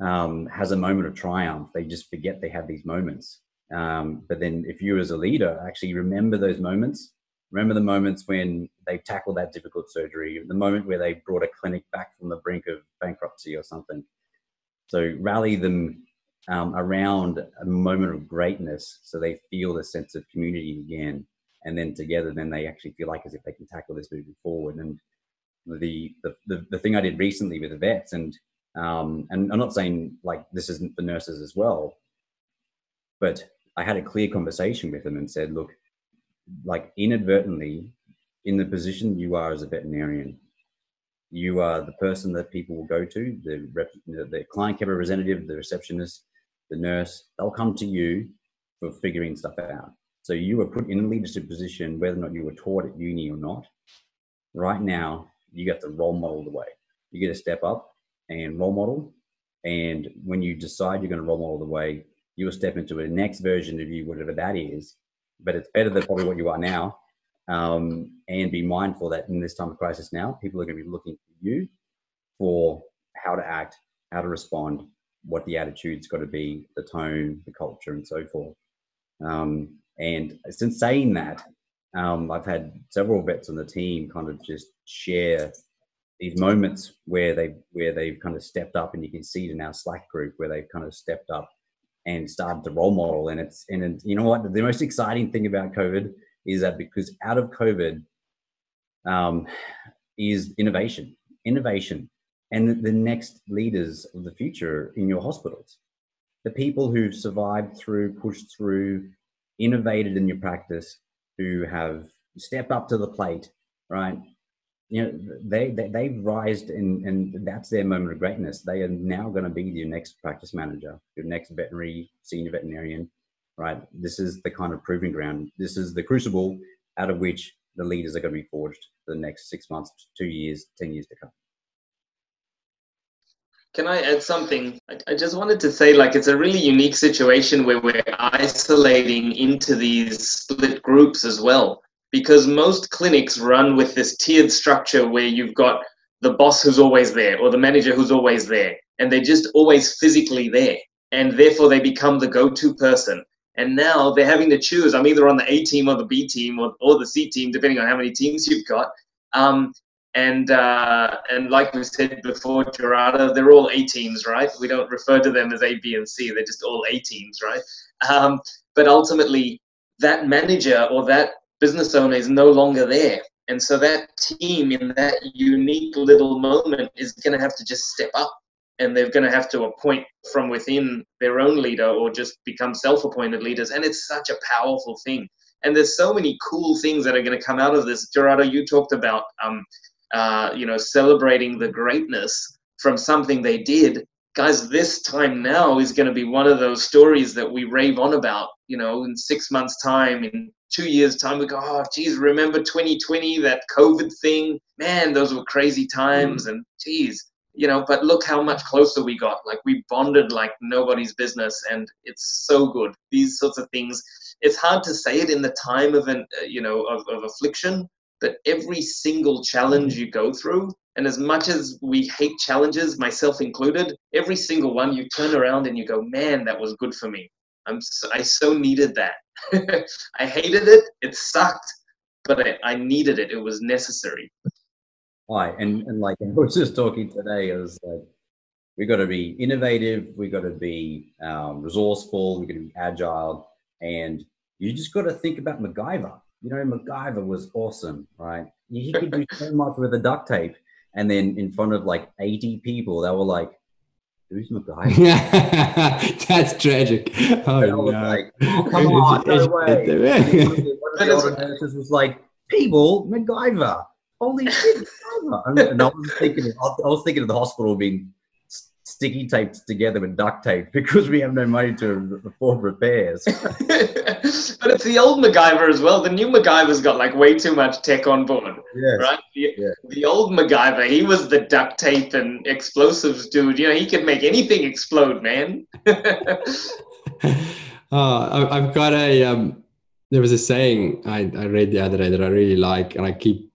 [0.00, 3.40] um, has a moment of triumph, they just forget they have these moments.
[3.72, 7.14] Um, but then if you as a leader actually remember those moments
[7.54, 11.50] Remember the moments when they tackled that difficult surgery, the moment where they brought a
[11.60, 14.02] clinic back from the brink of bankruptcy or something.
[14.88, 16.02] So rally them
[16.48, 21.24] um, around a moment of greatness so they feel the sense of community again.
[21.64, 24.34] And then together, then they actually feel like as if they can tackle this moving
[24.42, 24.76] forward.
[24.76, 24.98] And
[25.66, 28.36] the, the, the, the thing I did recently with the vets, and,
[28.76, 31.96] um, and I'm not saying like this isn't for nurses as well,
[33.20, 33.42] but
[33.76, 35.72] I had a clear conversation with them and said, look,
[36.64, 37.92] like inadvertently,
[38.44, 40.38] in the position you are as a veterinarian,
[41.30, 45.46] you are the person that people will go to, the, rep, the client care representative,
[45.46, 46.24] the receptionist,
[46.70, 48.28] the nurse, they'll come to you
[48.78, 49.92] for figuring stuff out.
[50.24, 52.98] So you were put in a leadership position, whether or not you were taught at
[52.98, 53.66] uni or not.
[54.54, 56.64] Right now, you get to role model the way.
[57.10, 57.94] You get to step up
[58.30, 59.12] and role model.
[59.64, 62.06] And when you decide you're going to role model the way,
[62.36, 64.96] you will step into a next version of you, whatever that is.
[65.40, 66.96] But it's better than probably what you are now.
[67.46, 70.84] Um, and be mindful that in this time of crisis now, people are going to
[70.84, 71.68] be looking for you
[72.38, 72.82] for
[73.14, 73.76] how to act,
[74.10, 74.86] how to respond,
[75.26, 78.56] what the attitude's got to be, the tone, the culture, and so forth.
[79.22, 81.44] Um, and since saying that,
[81.96, 85.52] um, I've had several vets on the team kind of just share
[86.20, 89.52] these moments where they where they've kind of stepped up, and you can see it
[89.52, 91.48] in our Slack group where they've kind of stepped up
[92.06, 93.28] and started to role model.
[93.28, 96.12] And it's and you know what the most exciting thing about COVID
[96.46, 98.02] is that because out of COVID
[99.06, 99.46] um,
[100.18, 102.10] is innovation, innovation
[102.54, 105.78] and the, the next leaders of the future in your hospitals.
[106.44, 109.10] The people who've survived through, pushed through,
[109.58, 110.98] innovated in your practice,
[111.38, 112.06] who have
[112.38, 113.50] stepped up to the plate,
[113.88, 114.18] right?
[114.88, 118.62] You know, they, they they've rised and and that's their moment of greatness.
[118.62, 123.10] They are now going to be your next practice manager, your next veterinary senior veterinarian,
[123.56, 123.82] right?
[123.92, 125.50] This is the kind of proving ground.
[125.58, 126.58] This is the crucible
[126.98, 129.90] out of which the leaders are going to be forged for the next six months,
[130.16, 131.30] two years, ten years to come.
[133.74, 134.78] Can I add something?
[135.08, 139.74] I just wanted to say, like, it's a really unique situation where we're isolating into
[139.74, 141.82] these split groups as well.
[142.12, 145.82] Because most clinics run with this tiered structure where you've got
[146.20, 149.98] the boss who's always there or the manager who's always there, and they're just always
[149.98, 150.76] physically there.
[151.10, 153.24] And therefore, they become the go to person.
[153.56, 156.28] And now they're having to choose I'm either on the A team or the B
[156.28, 158.90] team or, or the C team, depending on how many teams you've got.
[159.32, 159.72] Um,
[160.14, 164.50] and uh, and like we said before, Gerardo, they're all A teams, right?
[164.60, 166.30] We don't refer to them as A, B, and C.
[166.30, 167.60] They're just all A teams, right?
[168.08, 168.40] Um,
[168.74, 169.60] but ultimately,
[169.98, 174.94] that manager or that business owner is no longer there, and so that team in
[174.96, 178.32] that unique little moment is going to have to just step up,
[178.78, 182.74] and they're going to have to appoint from within their own leader or just become
[182.74, 185.28] self-appointed leaders, and it's such a powerful thing.
[185.64, 188.10] And there's so many cool things that are going to come out of this.
[188.10, 189.64] Gerardo, you talked about um,
[190.14, 194.06] uh, you know, celebrating the greatness from something they did.
[194.36, 197.98] Guys, this time now is going to be one of those stories that we rave
[197.98, 198.48] on about.
[198.68, 202.58] You know, in six months' time, in two years' time, we go, oh, geez, remember
[202.58, 204.58] 2020, that COVID thing?
[204.78, 206.46] Man, those were crazy times.
[206.46, 209.38] And geez, you know, but look how much closer we got.
[209.44, 212.94] Like we bonded like nobody's business, and it's so good.
[213.10, 214.02] These sorts of things.
[214.42, 217.24] It's hard to say it in the time of an, uh, you know, of, of
[217.24, 217.88] affliction,
[218.24, 223.42] but every single challenge you go through, and as much as we hate challenges, myself
[223.42, 227.10] included, every single one you turn around and you go, man, that was good for
[227.10, 227.30] me.
[227.66, 229.16] I'm so, I so needed that.
[230.18, 230.84] I hated it.
[231.02, 231.70] It sucked,
[232.24, 233.30] but I, I needed it.
[233.30, 234.32] It was necessary.
[235.26, 235.50] Why?
[235.58, 238.04] And, and like I was just talking today, I was like,
[238.78, 240.06] we've got to be innovative.
[240.16, 242.40] We've got to be um, resourceful.
[242.40, 243.50] We got to be agile,
[243.82, 244.24] and
[244.58, 248.46] you just got to think about MacGyver you know, MacGyver was awesome, right?
[248.70, 250.56] He could do so much with a duct tape.
[250.94, 253.50] And then in front of like 80 people, they were like,
[254.30, 256.26] who's MacGyver?
[256.28, 257.12] That's tragic.
[257.48, 257.80] Oh, no.
[257.80, 259.86] like, oh, come on, no way.
[259.86, 263.86] One of the older nurses was like, people, MacGyver.
[264.20, 264.86] Holy shit,
[265.24, 265.70] MacGyver.
[265.70, 268.12] And I was thinking, I was thinking of the hospital being
[268.84, 273.24] sticky taped together with duct tape because we have no money to afford repairs.
[273.26, 273.40] but
[274.70, 276.02] it's the old MacGyver as well.
[276.02, 279.00] The new MacGyver's got like way too much tech on board, yes.
[279.00, 279.18] right?
[279.34, 279.70] The, yeah.
[279.88, 283.58] the old MacGyver, he was the duct tape and explosives dude.
[283.58, 285.66] You know, he could make anything explode, man.
[287.90, 289.24] oh, I've got a.
[289.24, 289.62] Um,
[290.10, 293.04] there was a saying I, I read the other day that I really like, and
[293.04, 293.50] I keep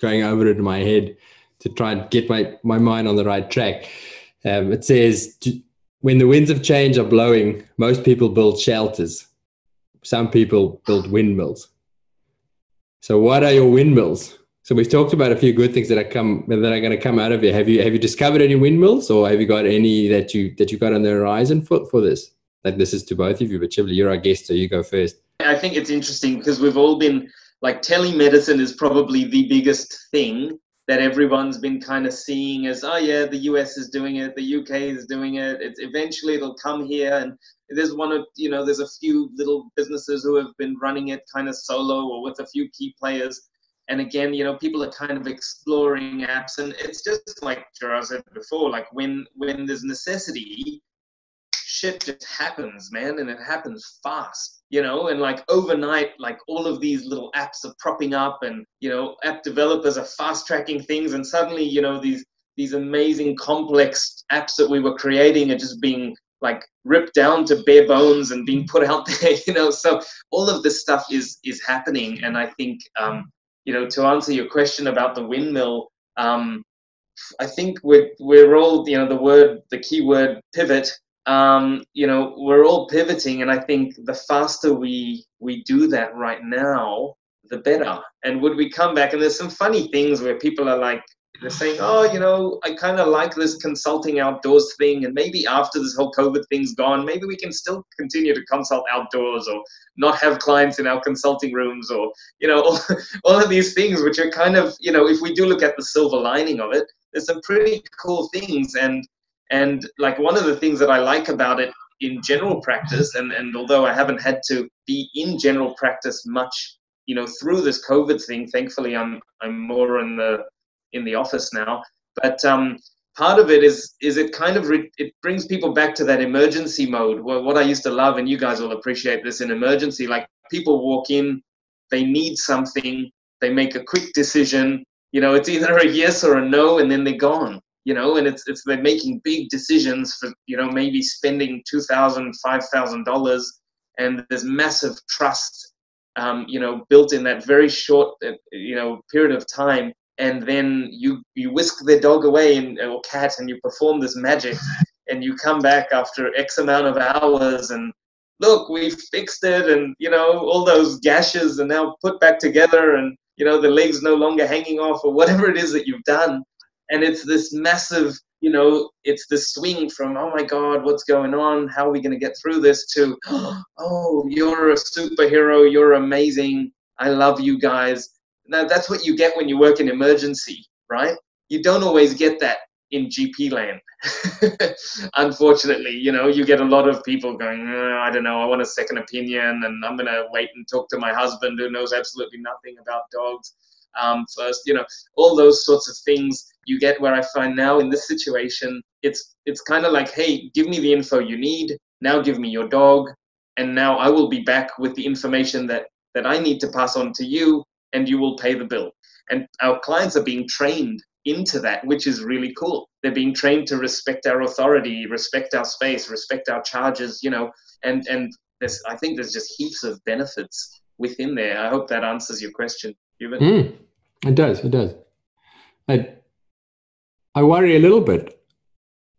[0.00, 1.16] going over it in my head
[1.60, 3.88] to try and get my, my mind on the right track
[4.44, 5.36] um, it says,
[6.00, 9.26] when the winds of change are blowing, most people build shelters.
[10.04, 11.68] Some people build windmills.
[13.00, 14.38] So, what are your windmills?
[14.68, 16.98] So we've talked about a few good things that are come that are going to
[16.98, 17.54] come out of it.
[17.54, 20.70] Have you have you discovered any windmills, or have you got any that you that
[20.70, 22.32] you got on the horizon for for this?
[22.64, 24.82] Like this is to both of you, but Shibly, you're our guest, so you go
[24.82, 25.22] first.
[25.40, 27.30] I think it's interesting because we've all been
[27.62, 30.58] like telemedicine is probably the biggest thing
[30.88, 34.56] that everyone's been kind of seeing as oh yeah the US is doing it the
[34.56, 37.12] UK is doing it it's eventually it'll come here.
[37.14, 37.34] And
[37.68, 41.22] there's one of you know there's a few little businesses who have been running it
[41.32, 43.48] kind of solo or with a few key players.
[43.90, 48.04] And again, you know, people are kind of exploring apps, and it's just like Gerard
[48.04, 50.82] said before, like when when there's necessity,
[51.78, 56.66] shit just happens, man, and it happens fast, you know, and like overnight, like all
[56.66, 60.82] of these little apps are propping up, and you know, app developers are fast tracking
[60.82, 62.24] things, and suddenly, you know, these
[62.56, 67.62] these amazing complex apps that we were creating are just being like ripped down to
[67.66, 70.00] bare bones and being put out there you know so
[70.30, 73.28] all of this stuff is is happening and i think um,
[73.68, 76.62] you know, to answer your question about the windmill, um,
[77.38, 80.90] I think we're we're all, you know, the word, the key word, pivot.
[81.28, 86.16] Um, you know, we're all pivoting, and I think the faster we we do that
[86.16, 87.14] right now,
[87.50, 88.00] the better.
[88.24, 89.12] And would we come back?
[89.12, 91.02] And there's some funny things where people are like,
[91.42, 95.46] they're saying, oh, you know, I kind of like this consulting outdoors thing, and maybe
[95.46, 99.62] after this whole COVID thing's gone, maybe we can still continue to consult outdoors or
[99.98, 102.10] not have clients in our consulting rooms or,
[102.40, 102.80] you know, all,
[103.24, 105.76] all of these things, which are kind of, you know, if we do look at
[105.76, 108.74] the silver lining of it, there's some pretty cool things.
[108.74, 109.06] And,
[109.50, 113.32] and like one of the things that I like about it in general practice, and,
[113.32, 116.76] and although I haven't had to be in general practice much,
[117.06, 120.44] you know, through this COVID thing, thankfully I'm, I'm more in the,
[120.92, 121.82] in the office now.
[122.22, 122.78] But um,
[123.16, 126.20] part of it is is it kind of re- it brings people back to that
[126.20, 127.20] emergency mode.
[127.20, 130.26] Well, what I used to love, and you guys will appreciate this in emergency, like
[130.50, 131.42] people walk in,
[131.90, 134.84] they need something, they make a quick decision.
[135.12, 137.60] You know, it's either a yes or a no, and then they're gone.
[137.88, 141.82] You know, and it's it's they're making big decisions for you know maybe spending two
[141.92, 143.44] thousand, five thousand dollars,
[143.98, 145.72] and there's massive trust,
[146.16, 150.42] um, you know, built in that very short, uh, you know, period of time and
[150.42, 154.56] then you you whisk the dog away and, or cat and you perform this magic
[155.08, 157.92] and you come back after x amount of hours and
[158.40, 162.96] look we fixed it and you know all those gashes are now put back together
[162.96, 166.04] and you know the legs no longer hanging off or whatever it is that you've
[166.04, 166.42] done
[166.90, 171.34] and it's this massive you know it's the swing from oh my god what's going
[171.34, 173.16] on how are we going to get through this to
[173.78, 178.18] oh you're a superhero you're amazing i love you guys
[178.48, 181.16] now, that's what you get when you work in emergency, right?
[181.48, 182.58] You don't always get that
[182.90, 183.80] in GP land.
[185.16, 188.46] Unfortunately, you know, you get a lot of people going, oh, I don't know, I
[188.46, 191.70] want a second opinion, and I'm going to wait and talk to my husband who
[191.70, 193.54] knows absolutely nothing about dogs
[194.00, 194.62] um, first.
[194.64, 194.84] You know,
[195.16, 199.34] all those sorts of things you get where I find now in this situation, it's
[199.46, 201.76] it's kind of like, hey, give me the info you need.
[202.00, 203.10] Now give me your dog,
[203.56, 206.96] and now I will be back with the information that that I need to pass
[206.96, 208.90] on to you and you will pay the bill.
[209.30, 212.88] And our clients are being trained into that, which is really cool.
[213.02, 217.50] They're being trained to respect our authority, respect our space, respect our charges, you know,
[217.84, 221.58] and and there's I think there's just heaps of benefits within there.
[221.58, 223.40] I hope that answers your question, Ewan.
[223.40, 223.76] Mm,
[224.26, 224.60] it does.
[224.60, 224.94] It does.
[225.88, 226.08] I
[227.38, 228.44] I worry a little bit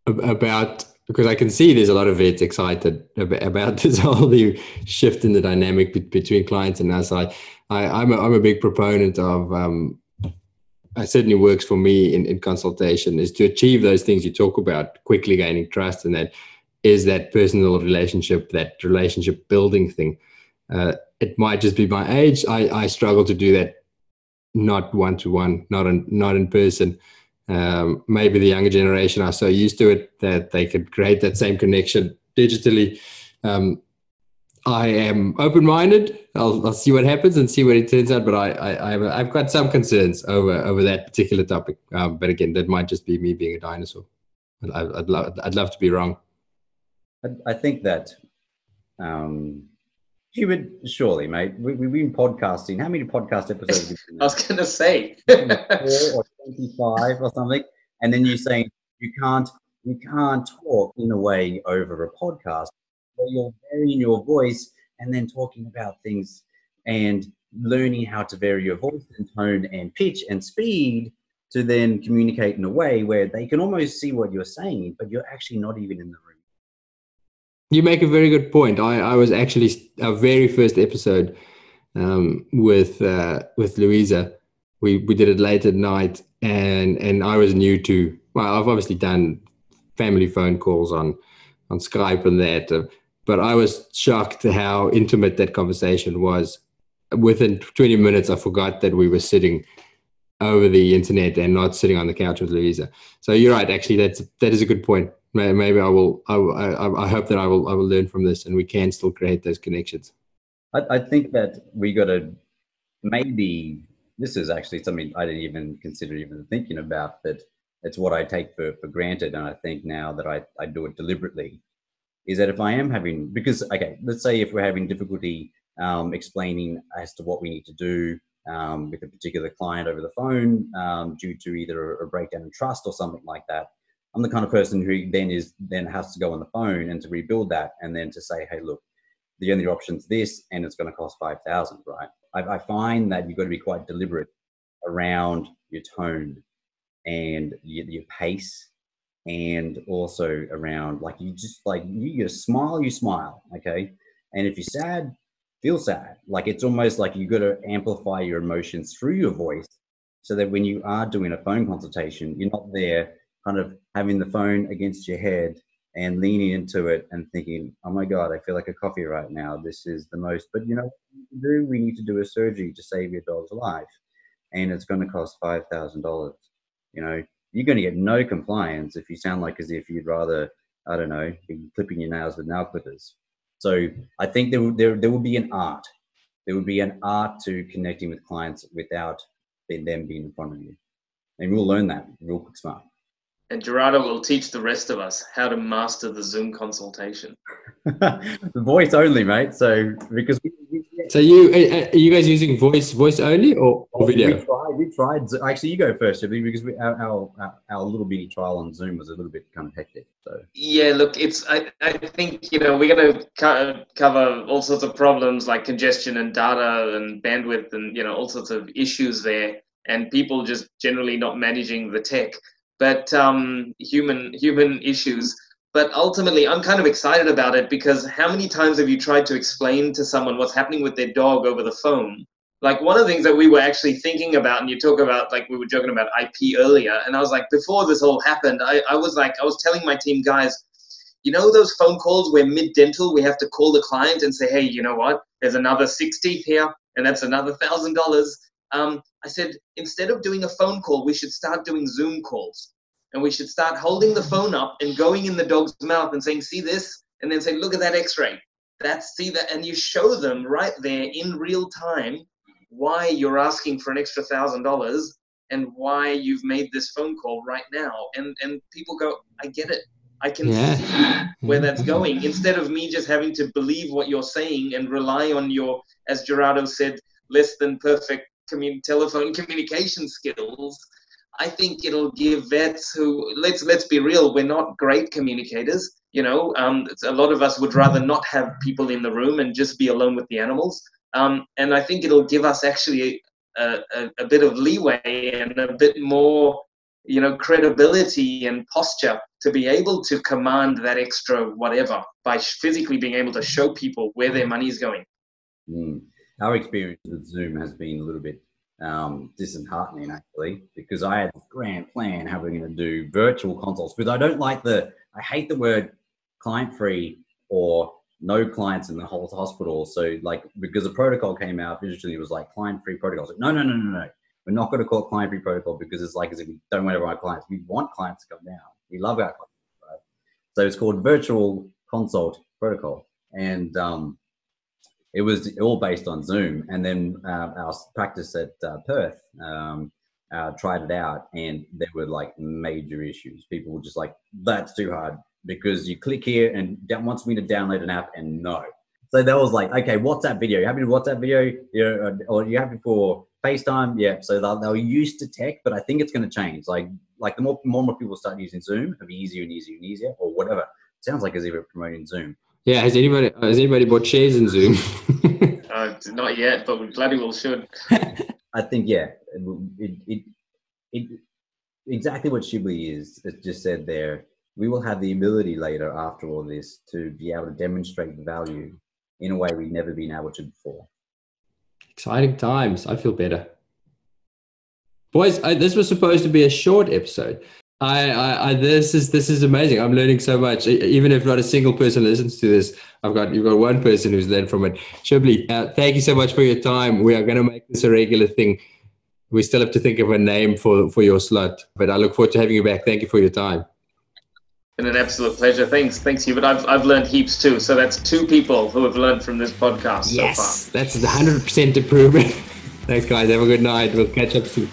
[0.05, 4.59] about because I can see there's a lot of vets excited about this whole new
[4.84, 7.13] shift in the dynamic between clients and us.
[7.13, 7.34] I,
[7.70, 9.53] I am a, I'm a big proponent of.
[9.53, 9.99] Um,
[10.97, 14.57] it certainly works for me in, in consultation is to achieve those things you talk
[14.57, 16.34] about quickly gaining trust and that
[16.84, 20.17] is that personal relationship that relationship building thing
[20.74, 23.76] uh, it might just be my age I, I struggle to do that
[24.53, 26.99] not one to one not in not in person
[27.50, 31.38] um, maybe the younger generation are so used to it that they could create that
[31.38, 33.00] same connection digitally.
[33.43, 33.82] Um,
[34.66, 36.20] I am open-minded.
[36.36, 38.24] I'll, I'll, see what happens and see what it turns out.
[38.24, 41.78] But I, I, have got some concerns over over that particular topic.
[41.93, 44.06] Um, but again, that might just be me being a dinosaur.
[44.74, 46.18] I, would love, I'd love to be wrong.
[47.26, 48.10] I, I think that
[49.00, 49.64] um,
[50.34, 51.56] you would surely, mate.
[51.58, 52.82] We, have been podcasting.
[52.82, 54.00] How many podcast episodes?
[54.22, 55.38] I was going to say four
[56.16, 57.64] or twenty-five or something,
[58.02, 58.70] and then you're saying
[59.00, 59.50] you can't
[59.84, 62.68] you can't talk in a way over a podcast
[63.16, 66.43] where you're varying your voice and then talking about things
[66.86, 67.32] and
[67.62, 71.12] learning how to vary your voice and tone and pitch and speed
[71.52, 75.10] to then communicate in a way where they can almost see what you're saying, but
[75.10, 76.38] you're actually not even in the room.
[77.72, 78.80] You make a very good point.
[78.80, 81.38] I, I was actually our very first episode.
[81.95, 84.34] um, with uh, with Louisa.
[84.82, 88.18] We we did it late at night, and and I was new to.
[88.34, 89.40] Well, I've obviously done
[89.98, 91.18] family phone calls on
[91.70, 92.84] on Skype and that, uh,
[93.26, 96.60] but I was shocked how intimate that conversation was.
[97.16, 99.66] Within 20 minutes, I forgot that we were sitting
[100.42, 102.90] over the internet and not sitting on the couch with Louisa.
[103.20, 103.70] So you're right.
[103.70, 105.12] Actually, that's that is a good point.
[105.34, 106.24] Maybe I will.
[106.28, 107.68] I, I, I hope that I will.
[107.68, 110.14] I will learn from this, and we can still create those connections.
[110.74, 112.34] I, I think that we got to
[113.04, 113.84] maybe.
[114.20, 117.24] This is actually something I didn't even consider even thinking about.
[117.24, 117.41] That
[117.84, 120.86] it's what I take for, for granted, and I think now that I, I do
[120.86, 121.61] it deliberately,
[122.28, 125.51] is that if I am having because okay, let's say if we're having difficulty
[125.82, 130.01] um, explaining as to what we need to do um, with a particular client over
[130.01, 133.67] the phone um, due to either a breakdown in trust or something like that.
[134.15, 136.89] I'm the kind of person who then is then has to go on the phone
[136.89, 138.82] and to rebuild that and then to say, hey, look,
[139.40, 142.10] the only option's this, and it's going to cost five thousand, right?
[142.34, 144.28] I, I find that you've got to be quite deliberate
[144.88, 146.42] around your tone
[147.06, 148.70] and your, your pace
[149.28, 153.92] and also around like you just like you, you smile you smile okay
[154.34, 155.14] and if you're sad
[155.62, 156.18] feel sad.
[156.28, 159.68] Like it's almost like you've got to amplify your emotions through your voice
[160.22, 163.16] so that when you are doing a phone consultation, you're not there
[163.46, 165.56] kind of having the phone against your head
[165.96, 169.30] and leaning into it and thinking, oh my God, I feel like a coffee right
[169.30, 169.58] now.
[169.58, 170.90] This is the most, but you know,
[171.42, 173.84] do we need to do a surgery to save your dog's life?
[174.54, 176.34] And it's going to cost $5,000.
[176.94, 180.06] You know, you're going to get no compliance if you sound like as if you'd
[180.06, 180.50] rather,
[180.88, 183.16] I don't know, be clipping your nails with nail clippers.
[183.58, 183.88] So
[184.20, 185.86] I think there, there, there will be an art.
[186.46, 189.22] There will be an art to connecting with clients without
[189.70, 190.76] them being in front of you.
[191.40, 192.84] And we'll learn that real quick smart.
[193.52, 197.36] And Gerardo will teach the rest of us how to master the Zoom consultation.
[197.86, 199.56] the voice only, mate.
[199.56, 203.56] So because we, we, so you uh, uh, are you guys using voice voice only
[203.56, 204.38] or, or video?
[204.38, 204.74] We tried.
[204.76, 205.50] We tried.
[205.50, 208.97] Actually, you go first, because we, our, our, uh, our little bitty trial on Zoom
[208.97, 210.06] was a little bit kind of hectic.
[210.24, 214.84] So yeah, look, it's I, I think you know we're going to cover all sorts
[214.84, 219.24] of problems like congestion and data and bandwidth and you know all sorts of issues
[219.24, 222.34] there, and people just generally not managing the tech,
[222.80, 225.36] but um, human human issues.
[225.72, 229.28] But ultimately i'm kind of excited about it because how many times have you tried
[229.28, 232.26] to explain to someone what's happening with their dog over the phone?
[232.64, 235.32] Like one of the things that we were actually thinking about and you talk about
[235.32, 238.62] like we were joking about ip earlier and i was like before this all happened
[238.66, 240.54] i, I was like i was telling my team guys
[241.24, 244.34] you know those phone calls where mid dental we have to call the client and
[244.34, 245.22] say hey you know what?
[245.42, 248.38] There's another 60 here and that's another thousand dollars
[248.72, 252.74] um, i said instead of doing a phone call we should start doing zoom calls
[253.13, 256.24] and we should start holding the phone up and going in the dog's mouth and
[256.24, 258.39] saying, "See this," and then say, "Look at that X-ray."
[258.80, 262.20] That's see that, and you show them right there in real time
[262.70, 265.17] why you're asking for an extra thousand dollars
[265.51, 267.93] and why you've made this phone call right now.
[268.15, 269.82] And and people go, "I get it.
[270.22, 270.76] I can yeah.
[270.76, 274.89] see where that's going." Instead of me just having to believe what you're saying and
[274.89, 276.99] rely on your, as Gerardo said,
[277.30, 280.80] less than perfect commun- telephone communication skills
[281.39, 285.89] I think it'll give vets who let's let's be real, we're not great communicators.
[286.12, 289.39] You know, um, a lot of us would rather not have people in the room
[289.39, 290.82] and just be alone with the animals.
[291.14, 293.22] Um, and I think it'll give us actually
[293.58, 296.62] a, a, a bit of leeway and a bit more,
[297.06, 302.97] you know, credibility and posture to be able to command that extra whatever by physically
[302.97, 305.06] being able to show people where their money is going.
[305.70, 306.02] Mm.
[306.42, 308.42] Our experience with Zoom has been a little bit
[308.82, 313.60] um, disheartening actually because I had this grand plan how we're going to do virtual
[313.60, 315.92] consults because I don't like the I hate the word
[316.40, 317.20] client free
[317.50, 319.86] or no clients in the whole hospital.
[319.86, 323.26] So like because the protocol came out originally it was like client free protocol.
[323.28, 324.10] So no no no no no
[324.46, 326.58] we're not going to call it client free protocol because it's like as if we
[326.72, 327.48] don't want our clients.
[327.50, 328.60] We want clients to come down.
[328.90, 329.54] We love our clients.
[329.84, 330.00] Right?
[330.54, 334.18] So it's called virtual consult protocol and um,
[335.14, 336.66] it was all based on Zoom.
[336.70, 339.91] And then uh, our practice at uh, Perth um,
[340.34, 343.45] uh, tried it out, and there were like major issues.
[343.49, 347.41] People were just like, "That's too hard," because you click here and wants me to
[347.41, 348.64] download an app, and no.
[349.12, 350.60] So that was like, okay, WhatsApp video.
[350.60, 351.51] You happy with WhatsApp video?
[351.74, 353.95] Yeah, or you happy for FaceTime?
[353.97, 354.18] Yeah.
[354.22, 356.66] So they're, used to tech, but I think it's going to change.
[356.68, 356.88] Like,
[357.18, 359.78] like the more, more and more people start using Zoom, it'll be easier and easier
[359.78, 360.64] and easier, or whatever.
[361.01, 362.36] Sounds like as if we're promoting Zoom.
[362.66, 364.78] Yeah, has anybody has anybody bought shares in Zoom?
[365.74, 367.68] uh, not yet, but we bloody well should.
[368.53, 369.07] I think yeah,
[369.78, 370.24] it, it,
[370.91, 371.20] it,
[371.88, 374.26] exactly what Shibly is just said there.
[374.55, 378.24] We will have the ability later after all this to be able to demonstrate the
[378.24, 378.76] value
[379.20, 380.88] in a way we've never been able to before.
[381.91, 382.86] Exciting times.
[382.86, 383.47] I feel better.
[385.12, 387.43] Boys, I, this was supposed to be a short episode.
[387.82, 389.80] I, I, I, this is this is amazing.
[389.80, 390.68] I'm learning so much.
[390.68, 394.12] Even if not a single person listens to this, I've got you've got one person
[394.12, 394.78] who's learned from it.
[395.04, 397.04] Shibly, uh, thank you so much for your time.
[397.04, 398.60] We are going to make this a regular thing.
[399.32, 402.16] We still have to think of a name for for your slot, but I look
[402.16, 402.84] forward to having you back.
[402.84, 403.64] Thank you for your time.
[404.76, 405.66] Been an absolute pleasure.
[405.66, 406.44] Thanks, thanks, Hubert.
[406.44, 407.62] I've I've learned heaps too.
[407.62, 410.84] So that's two people who have learned from this podcast yes, so far.
[410.84, 412.28] That's 100 percent improvement.
[412.90, 413.30] Thanks, guys.
[413.30, 413.94] Have a good night.
[413.94, 414.70] We'll catch up soon.